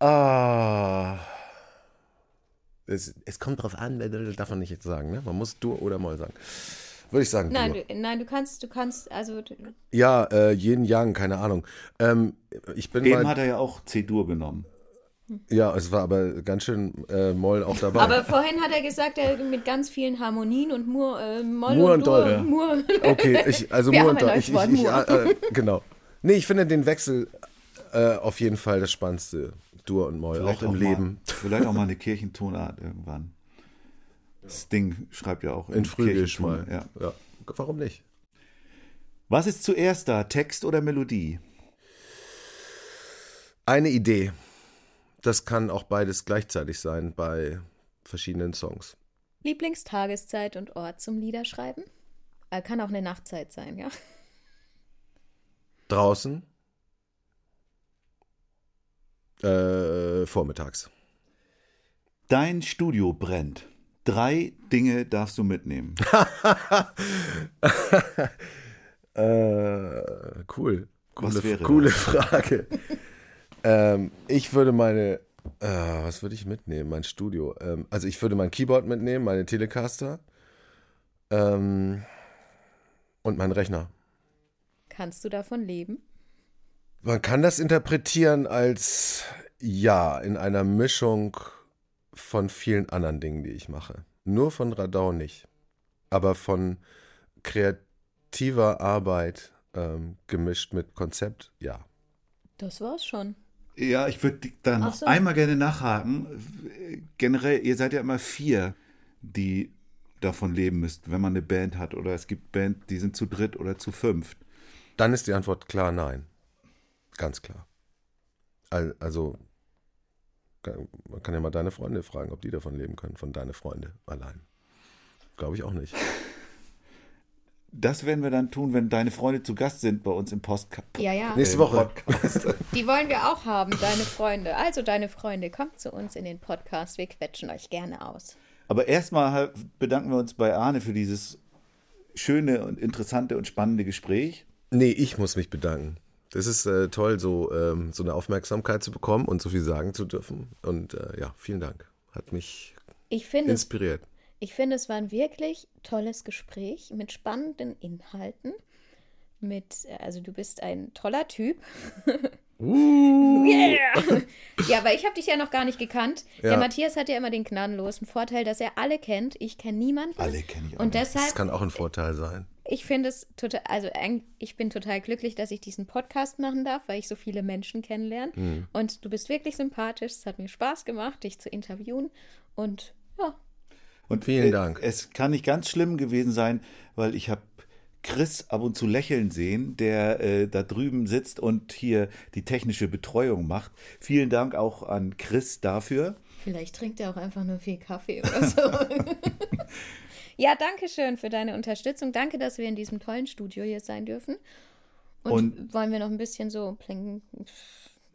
ah. 0.00 1.18
Es, 2.86 3.14
es 3.24 3.38
kommt 3.40 3.62
drauf 3.62 3.76
an, 3.76 3.98
das 3.98 4.36
darf 4.36 4.50
man 4.50 4.58
nicht 4.58 4.70
jetzt 4.70 4.84
sagen, 4.84 5.10
ne? 5.10 5.22
Man 5.24 5.36
muss 5.36 5.58
Dur 5.58 5.80
oder 5.82 5.98
Moll 5.98 6.18
sagen. 6.18 6.34
Würde 7.10 7.22
ich 7.22 7.30
sagen. 7.30 7.50
Nein, 7.52 7.72
Dur. 7.72 7.84
du, 7.88 7.94
nein, 7.94 8.18
du 8.18 8.24
kannst, 8.24 8.62
du 8.62 8.68
kannst, 8.68 9.10
also 9.10 9.42
Ja, 9.92 10.24
äh, 10.24 10.52
Yin 10.52 10.84
Yang, 10.84 11.14
keine 11.14 11.38
Ahnung. 11.38 11.66
Ähm, 11.98 12.34
ich 12.74 12.90
bin 12.90 13.04
Eben 13.04 13.22
mal. 13.22 13.28
hat 13.28 13.38
er 13.38 13.46
ja 13.46 13.58
auch 13.58 13.84
C-Dur 13.84 14.26
genommen. 14.26 14.66
Ja, 15.48 15.74
es 15.74 15.90
war 15.90 16.02
aber 16.02 16.42
ganz 16.42 16.64
schön 16.64 16.92
äh, 17.08 17.32
Moll 17.32 17.64
auch 17.64 17.78
dabei. 17.78 18.00
Aber 18.00 18.24
vorhin 18.24 18.60
hat 18.60 18.72
er 18.72 18.82
gesagt, 18.82 19.16
er 19.16 19.38
mit 19.38 19.64
ganz 19.64 19.88
vielen 19.88 20.20
Harmonien 20.20 20.70
und 20.70 20.86
Mur, 20.86 21.18
äh, 21.18 21.42
Moll 21.42 21.76
Mur 21.76 21.86
und 21.86 21.92
und 21.94 22.06
Dur, 22.06 22.20
Doll, 22.20 22.30
ja. 22.30 22.42
Mur. 22.42 22.84
Okay, 23.02 23.42
ich, 23.46 23.72
also 23.72 23.90
Wir 23.90 24.02
Mur 24.02 24.10
und 24.10 24.20
neues 24.20 24.48
Ich, 24.48 24.54
ich, 24.54 24.62
ich, 24.62 24.82
Mur. 24.82 25.08
äh, 25.08 25.34
genau. 25.52 25.82
Nee, 26.24 26.32
ich 26.32 26.46
finde 26.46 26.66
den 26.66 26.86
Wechsel 26.86 27.28
äh, 27.92 28.16
auf 28.16 28.40
jeden 28.40 28.56
Fall 28.56 28.80
das 28.80 28.90
Spannendste. 28.90 29.52
Dur 29.84 30.06
und 30.06 30.18
Moll, 30.18 30.40
auch 30.40 30.62
im 30.62 30.70
mal, 30.70 30.78
Leben. 30.78 31.20
Vielleicht 31.26 31.66
auch 31.66 31.74
mal 31.74 31.82
eine 31.82 31.96
Kirchentonart 31.98 32.80
irgendwann. 32.80 33.34
Sting 34.48 35.06
schreibt 35.10 35.42
ja 35.42 35.52
auch 35.52 35.68
In 35.68 35.84
Frühgisch 35.84 36.40
mal. 36.40 36.66
Ja. 36.70 36.86
ja. 36.98 37.12
Warum 37.44 37.76
nicht? 37.76 38.02
Was 39.28 39.46
ist 39.46 39.64
zuerst 39.64 40.08
da, 40.08 40.24
Text 40.24 40.64
oder 40.64 40.80
Melodie? 40.80 41.40
Eine 43.66 43.90
Idee. 43.90 44.32
Das 45.20 45.44
kann 45.44 45.70
auch 45.70 45.82
beides 45.82 46.24
gleichzeitig 46.24 46.80
sein 46.80 47.12
bei 47.14 47.60
verschiedenen 48.02 48.54
Songs. 48.54 48.96
Lieblingstageszeit 49.42 50.56
und 50.56 50.74
Ort 50.74 51.02
zum 51.02 51.18
Liederschreiben? 51.18 51.84
Äh, 52.48 52.62
kann 52.62 52.80
auch 52.80 52.88
eine 52.88 53.02
Nachtzeit 53.02 53.52
sein, 53.52 53.76
ja. 53.76 53.88
Draußen. 55.88 56.42
Äh, 59.42 60.26
vormittags. 60.26 60.90
Dein 62.28 62.62
Studio 62.62 63.12
brennt. 63.12 63.66
Drei 64.04 64.52
Dinge 64.72 65.06
darfst 65.06 65.38
du 65.38 65.44
mitnehmen. 65.44 65.94
Äh, 69.14 70.02
cool. 70.56 70.88
Coole, 71.14 71.34
Was 71.34 71.44
wäre 71.44 71.62
coole? 71.62 71.90
Frage. 71.90 72.66
ähm, 73.64 74.10
ich 74.26 74.52
würde 74.52 74.72
meine, 74.72 75.20
äh, 75.60 75.68
was 76.02 76.22
würde 76.22 76.34
ich 76.34 76.46
mitnehmen? 76.46 76.90
Mein 76.90 77.04
Studio. 77.04 77.54
Ähm, 77.60 77.86
also 77.90 78.08
ich 78.08 78.20
würde 78.20 78.34
mein 78.34 78.50
Keyboard 78.50 78.86
mitnehmen, 78.86 79.24
meine 79.24 79.46
Telecaster 79.46 80.18
ähm, 81.30 82.02
und 83.22 83.38
meinen 83.38 83.52
Rechner. 83.52 83.88
Kannst 84.96 85.24
du 85.24 85.28
davon 85.28 85.64
leben? 85.64 85.98
Man 87.02 87.20
kann 87.20 87.42
das 87.42 87.58
interpretieren 87.58 88.46
als 88.46 89.24
ja, 89.60 90.18
in 90.18 90.36
einer 90.36 90.62
Mischung 90.62 91.36
von 92.12 92.48
vielen 92.48 92.88
anderen 92.90 93.18
Dingen, 93.18 93.42
die 93.42 93.50
ich 93.50 93.68
mache. 93.68 94.04
Nur 94.24 94.52
von 94.52 94.72
Radau 94.72 95.12
nicht. 95.12 95.48
Aber 96.10 96.36
von 96.36 96.76
kreativer 97.42 98.80
Arbeit 98.80 99.52
ähm, 99.74 100.16
gemischt 100.28 100.72
mit 100.72 100.94
Konzept, 100.94 101.52
ja. 101.58 101.84
Das 102.58 102.80
war's 102.80 103.04
schon. 103.04 103.34
Ja, 103.76 104.06
ich 104.06 104.22
würde 104.22 104.52
da 104.62 104.78
noch 104.78 104.94
so. 104.94 105.06
einmal 105.06 105.34
gerne 105.34 105.56
nachhaken. 105.56 107.08
Generell, 107.18 107.66
ihr 107.66 107.76
seid 107.76 107.92
ja 107.92 108.00
immer 108.00 108.20
vier, 108.20 108.76
die 109.22 109.72
davon 110.20 110.54
leben 110.54 110.78
müsst, 110.78 111.10
wenn 111.10 111.20
man 111.20 111.32
eine 111.32 111.42
Band 111.42 111.76
hat. 111.76 111.94
Oder 111.94 112.14
es 112.14 112.28
gibt 112.28 112.52
Band, 112.52 112.88
die 112.90 112.98
sind 112.98 113.16
zu 113.16 113.26
dritt 113.26 113.56
oder 113.56 113.76
zu 113.76 113.90
fünft. 113.90 114.38
Dann 114.96 115.12
ist 115.12 115.26
die 115.26 115.32
Antwort 115.32 115.68
klar 115.68 115.92
nein. 115.92 116.26
Ganz 117.16 117.42
klar. 117.42 117.66
Al- 118.70 118.94
Also, 119.00 119.36
kann- 120.62 120.88
man 121.08 121.22
kann 121.22 121.34
ja 121.34 121.40
mal 121.40 121.50
deine 121.50 121.70
Freunde 121.70 122.02
fragen, 122.02 122.32
ob 122.32 122.40
die 122.42 122.50
davon 122.50 122.76
leben 122.76 122.96
können, 122.96 123.16
von 123.16 123.32
deine 123.32 123.52
Freunde 123.52 123.92
allein. 124.06 124.40
Glaube 125.36 125.56
ich 125.56 125.62
auch 125.62 125.72
nicht. 125.72 125.94
Das 127.76 128.06
werden 128.06 128.22
wir 128.22 128.30
dann 128.30 128.52
tun, 128.52 128.72
wenn 128.72 128.88
deine 128.88 129.10
Freunde 129.10 129.42
zu 129.42 129.56
Gast 129.56 129.80
sind 129.80 130.04
bei 130.04 130.12
uns 130.12 130.30
im 130.30 130.40
Postka 130.40 130.84
Ja, 130.96 131.12
ja. 131.12 131.34
Nächste 131.34 131.58
Woche. 131.58 131.90
Podcast. 132.04 132.46
Die 132.72 132.86
wollen 132.86 133.08
wir 133.08 133.28
auch 133.32 133.44
haben, 133.46 133.72
deine 133.80 134.04
Freunde. 134.04 134.54
Also, 134.56 134.82
deine 134.82 135.08
Freunde, 135.08 135.50
kommt 135.50 135.80
zu 135.80 135.90
uns 135.90 136.14
in 136.14 136.24
den 136.24 136.38
Podcast. 136.38 136.98
Wir 136.98 137.08
quetschen 137.08 137.50
euch 137.50 137.70
gerne 137.70 138.06
aus. 138.06 138.36
Aber 138.68 138.86
erstmal 138.86 139.52
bedanken 139.80 140.10
wir 140.10 140.18
uns 140.18 140.34
bei 140.34 140.54
Arne 140.54 140.80
für 140.80 140.92
dieses 140.92 141.38
schöne 142.14 142.64
und 142.64 142.78
interessante 142.78 143.36
und 143.36 143.46
spannende 143.48 143.84
Gespräch. 143.84 144.46
Nee, 144.74 144.90
ich 144.90 145.18
muss 145.18 145.36
mich 145.36 145.50
bedanken. 145.50 145.96
Das 146.30 146.46
ist 146.46 146.66
äh, 146.66 146.88
toll, 146.88 147.20
so, 147.20 147.52
ähm, 147.52 147.92
so 147.92 148.02
eine 148.02 148.12
Aufmerksamkeit 148.14 148.82
zu 148.82 148.90
bekommen 148.90 149.26
und 149.26 149.40
so 149.40 149.50
viel 149.50 149.62
sagen 149.62 149.94
zu 149.94 150.04
dürfen. 150.04 150.48
Und 150.62 150.94
äh, 150.94 151.20
ja, 151.20 151.32
vielen 151.38 151.60
Dank. 151.60 151.88
Hat 152.12 152.32
mich 152.32 152.74
Ich 153.08 153.26
finde, 153.26 153.52
es, 153.52 153.62
inspiriert. 153.62 154.02
ich 154.40 154.52
finde, 154.52 154.74
es 154.76 154.88
war 154.88 154.96
ein 154.96 155.10
wirklich 155.12 155.68
tolles 155.84 156.24
Gespräch 156.24 156.90
mit 156.92 157.12
spannenden 157.12 157.76
Inhalten. 157.78 158.52
Mit, 159.40 159.86
also 160.00 160.20
du 160.20 160.32
bist 160.32 160.62
ein 160.62 160.92
toller 160.94 161.28
Typ. 161.28 161.58
Uh. 162.60 163.44
Yeah! 163.44 164.22
ja, 164.68 164.78
aber 164.78 164.94
ich 164.94 165.04
habe 165.04 165.14
dich 165.16 165.26
ja 165.26 165.36
noch 165.36 165.50
gar 165.50 165.64
nicht 165.64 165.76
gekannt. 165.78 166.24
Der 166.40 166.52
Ja. 166.52 166.56
Matthias 166.56 166.96
hat 166.96 167.08
ja 167.08 167.16
immer 167.16 167.30
den 167.30 167.42
gnadenlosen 167.42 168.06
Vorteil, 168.06 168.44
dass 168.44 168.60
er 168.60 168.78
alle 168.78 168.98
kennt. 169.00 169.34
Ich 169.40 169.58
kenne 169.58 169.76
niemanden. 169.76 170.18
Alle 170.20 170.40
kenne 170.42 170.68
ich 170.68 170.76
auch. 170.76 170.80
Und 170.80 170.94
nicht. 170.94 171.04
Das 171.04 171.12
deshalb, 171.14 171.34
kann 171.34 171.50
auch 171.50 171.62
ein 171.62 171.70
Vorteil 171.70 172.14
sein. 172.14 172.46
Ich 172.66 172.84
finde 172.84 173.10
es 173.10 173.26
total, 173.36 173.60
also 173.66 173.88
ich 174.38 174.56
bin 174.56 174.70
total 174.70 175.00
glücklich, 175.00 175.34
dass 175.34 175.50
ich 175.50 175.60
diesen 175.60 175.86
Podcast 175.86 176.38
machen 176.38 176.64
darf, 176.64 176.82
weil 176.86 176.98
ich 176.98 177.08
so 177.08 177.16
viele 177.16 177.42
Menschen 177.42 177.82
kennenlerne. 177.82 178.32
Mhm. 178.34 178.68
Und 178.72 179.04
du 179.04 179.10
bist 179.10 179.28
wirklich 179.28 179.56
sympathisch. 179.56 180.12
Es 180.12 180.26
hat 180.26 180.38
mir 180.38 180.48
Spaß 180.48 180.84
gemacht, 180.84 181.24
dich 181.24 181.38
zu 181.38 181.48
interviewen. 181.50 182.10
Und 182.54 182.94
ja, 183.18 183.34
Und 184.08 184.24
Vielen 184.24 184.52
Dank. 184.52 184.80
Es 184.82 185.10
kann 185.10 185.32
nicht 185.32 185.44
ganz 185.44 185.68
schlimm 185.68 185.96
gewesen 185.98 186.32
sein, 186.32 186.60
weil 186.94 187.14
ich 187.14 187.28
habe 187.28 187.42
Chris 188.02 188.48
ab 188.50 188.60
und 188.60 188.76
zu 188.76 188.86
lächeln 188.86 189.30
sehen, 189.30 189.76
der 189.76 190.20
äh, 190.20 190.46
da 190.46 190.62
drüben 190.62 191.06
sitzt 191.06 191.40
und 191.40 191.72
hier 191.72 192.08
die 192.34 192.44
technische 192.44 192.86
Betreuung 192.86 193.46
macht. 193.46 193.72
Vielen 193.98 194.30
Dank 194.30 194.54
auch 194.54 194.82
an 194.82 195.16
Chris 195.16 195.60
dafür. 195.60 196.16
vielleicht 196.44 196.76
trinkt 196.76 197.00
er 197.00 197.10
auch 197.10 197.16
einfach 197.16 197.44
nur 197.44 197.58
viel 197.58 197.78
Kaffee 197.78 198.20
oder 198.20 198.46
so. 198.46 198.62
ja, 200.36 200.54
danke 200.56 200.88
schön 200.88 201.16
für 201.16 201.28
deine 201.28 201.54
Unterstützung. 201.54 202.12
Danke, 202.12 202.38
dass 202.38 202.58
wir 202.58 202.66
in 202.66 202.76
diesem 202.76 203.00
tollen 203.00 203.26
Studio 203.26 203.64
hier 203.64 203.80
sein 203.80 204.06
dürfen. 204.06 204.36
Und, 205.22 205.58
Und- 205.58 205.74
wollen 205.74 205.90
wir 205.92 205.98
noch 205.98 206.10
ein 206.10 206.18
bisschen 206.18 206.50
so 206.50 206.76
plängen? 206.78 207.22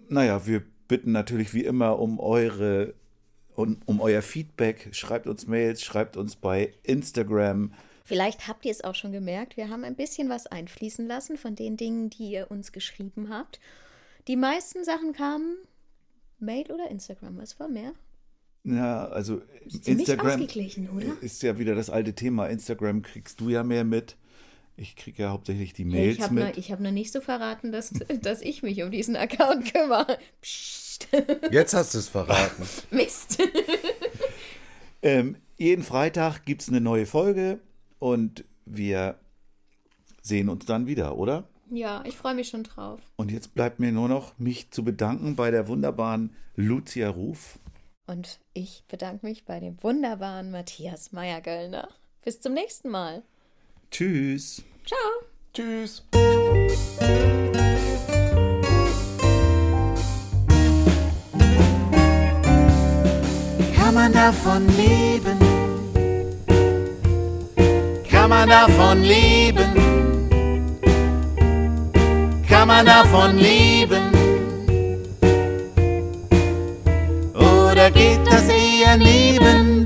Naja, 0.08 0.46
wir 0.46 0.64
bitten 0.88 1.12
natürlich 1.12 1.54
wie 1.54 1.64
immer 1.66 2.00
um 2.00 2.20
eure 2.20 2.94
um, 3.56 3.78
um 3.86 4.00
euer 4.00 4.22
Feedback. 4.22 4.90
Schreibt 4.94 5.28
uns 5.28 5.46
Mails, 5.48 5.84
schreibt 5.84 6.16
uns 6.18 6.36
bei 6.36 6.74
Instagram. 6.84 7.74
Vielleicht 8.06 8.48
habt 8.48 8.66
ihr 8.66 8.72
es 8.72 8.84
auch 8.84 8.96
schon 8.96 9.12
gemerkt, 9.12 9.58
wir 9.58 9.70
haben 9.70 9.84
ein 9.84 9.96
bisschen 9.96 10.30
was 10.30 10.48
einfließen 10.48 11.06
lassen 11.08 11.38
von 11.38 11.56
den 11.56 11.78
Dingen, 11.78 12.10
die 12.10 12.32
ihr 12.32 12.50
uns 12.50 12.72
geschrieben 12.72 13.30
habt. 13.30 13.60
Die 14.28 14.36
meisten 14.36 14.84
Sachen 14.84 15.14
kamen 15.14 15.58
Mail 16.40 16.72
oder 16.72 16.90
Instagram. 16.90 17.38
Was 17.38 17.60
war 17.60 17.68
mehr? 17.68 17.94
Ja, 18.64 19.08
also 19.08 19.42
Ziemlich 19.68 19.88
Instagram 19.88 20.42
ausgeglichen, 20.42 20.90
oder? 20.90 21.22
ist 21.22 21.42
ja 21.44 21.58
wieder 21.58 21.76
das 21.76 21.90
alte 21.90 22.14
Thema. 22.14 22.48
Instagram 22.48 23.02
kriegst 23.02 23.40
du 23.40 23.50
ja 23.50 23.64
mehr 23.64 23.84
mit. 23.84 24.18
Ich 24.76 24.96
kriege 24.96 25.24
ja 25.24 25.30
hauptsächlich 25.32 25.74
die 25.74 25.86
Mails 25.86 26.18
ich 26.18 26.24
habe 26.24 26.36
noch, 26.36 26.46
mit. 26.48 26.58
ich 26.58 26.72
hab 26.72 26.80
noch 26.80 26.92
nicht 26.92 27.12
so 27.12 27.22
verraten, 27.22 27.72
dass, 27.72 27.92
dass 28.22 28.42
ich 28.42 28.64
mich 28.64 28.82
um 28.84 28.92
diesen 28.92 29.16
Account 29.16 29.74
kümmere. 29.74 30.18
Psst. 30.42 31.08
Jetzt 31.52 31.74
hast 31.74 31.94
du 31.94 32.00
es 32.00 32.10
verraten. 32.10 32.64
Mist. 32.92 33.38
Ähm, 35.02 35.38
jeden 35.58 35.84
Freitag 35.84 36.44
gibt 36.44 36.62
es 36.62 36.68
eine 36.68 36.82
neue 36.82 37.06
Folge 37.06 37.60
und 38.00 38.44
wir 38.66 39.16
sehen 40.22 40.50
uns 40.50 40.66
dann 40.66 40.88
wieder, 40.88 41.18
oder? 41.18 41.48
Ja, 41.72 42.04
ich 42.06 42.18
freue 42.18 42.36
mich 42.36 42.50
schon 42.50 42.64
drauf. 42.64 43.00
Und 43.16 43.32
jetzt 43.32 43.54
bleibt 43.54 43.80
mir 43.80 43.92
nur 43.92 44.10
noch, 44.10 44.38
mich 44.38 44.72
zu 44.72 44.84
bedanken 44.84 45.36
bei 45.36 45.52
der 45.52 45.68
wunderbaren 45.68 46.36
Lucia 46.56 47.10
Ruf. 47.10 47.60
Und 48.10 48.40
ich 48.54 48.84
bedanke 48.88 49.24
mich 49.24 49.46
bei 49.46 49.60
dem 49.60 49.78
wunderbaren 49.84 50.50
Matthias 50.50 51.12
Meyer-Göllner. 51.12 51.90
Bis 52.24 52.42
zum 52.42 52.54
nächsten 52.56 52.90
Mal. 52.90 53.22
Tschüss. 53.92 54.64
Ciao. 54.84 55.00
Tschüss. 55.54 56.04
Kann 63.76 63.94
man 63.94 64.12
davon 64.12 64.68
leben? 64.76 65.38
Kann 68.10 68.30
man 68.32 68.50
davon 68.50 69.04
leben? 69.04 69.72
Kann 72.48 72.68
man 72.68 72.88
davon 72.88 73.38
leben? 73.38 74.19
Oder 77.90 78.00
geht 78.00 78.28
das 78.28 78.48
eher 78.50 78.98
nebenbei? 78.98 79.79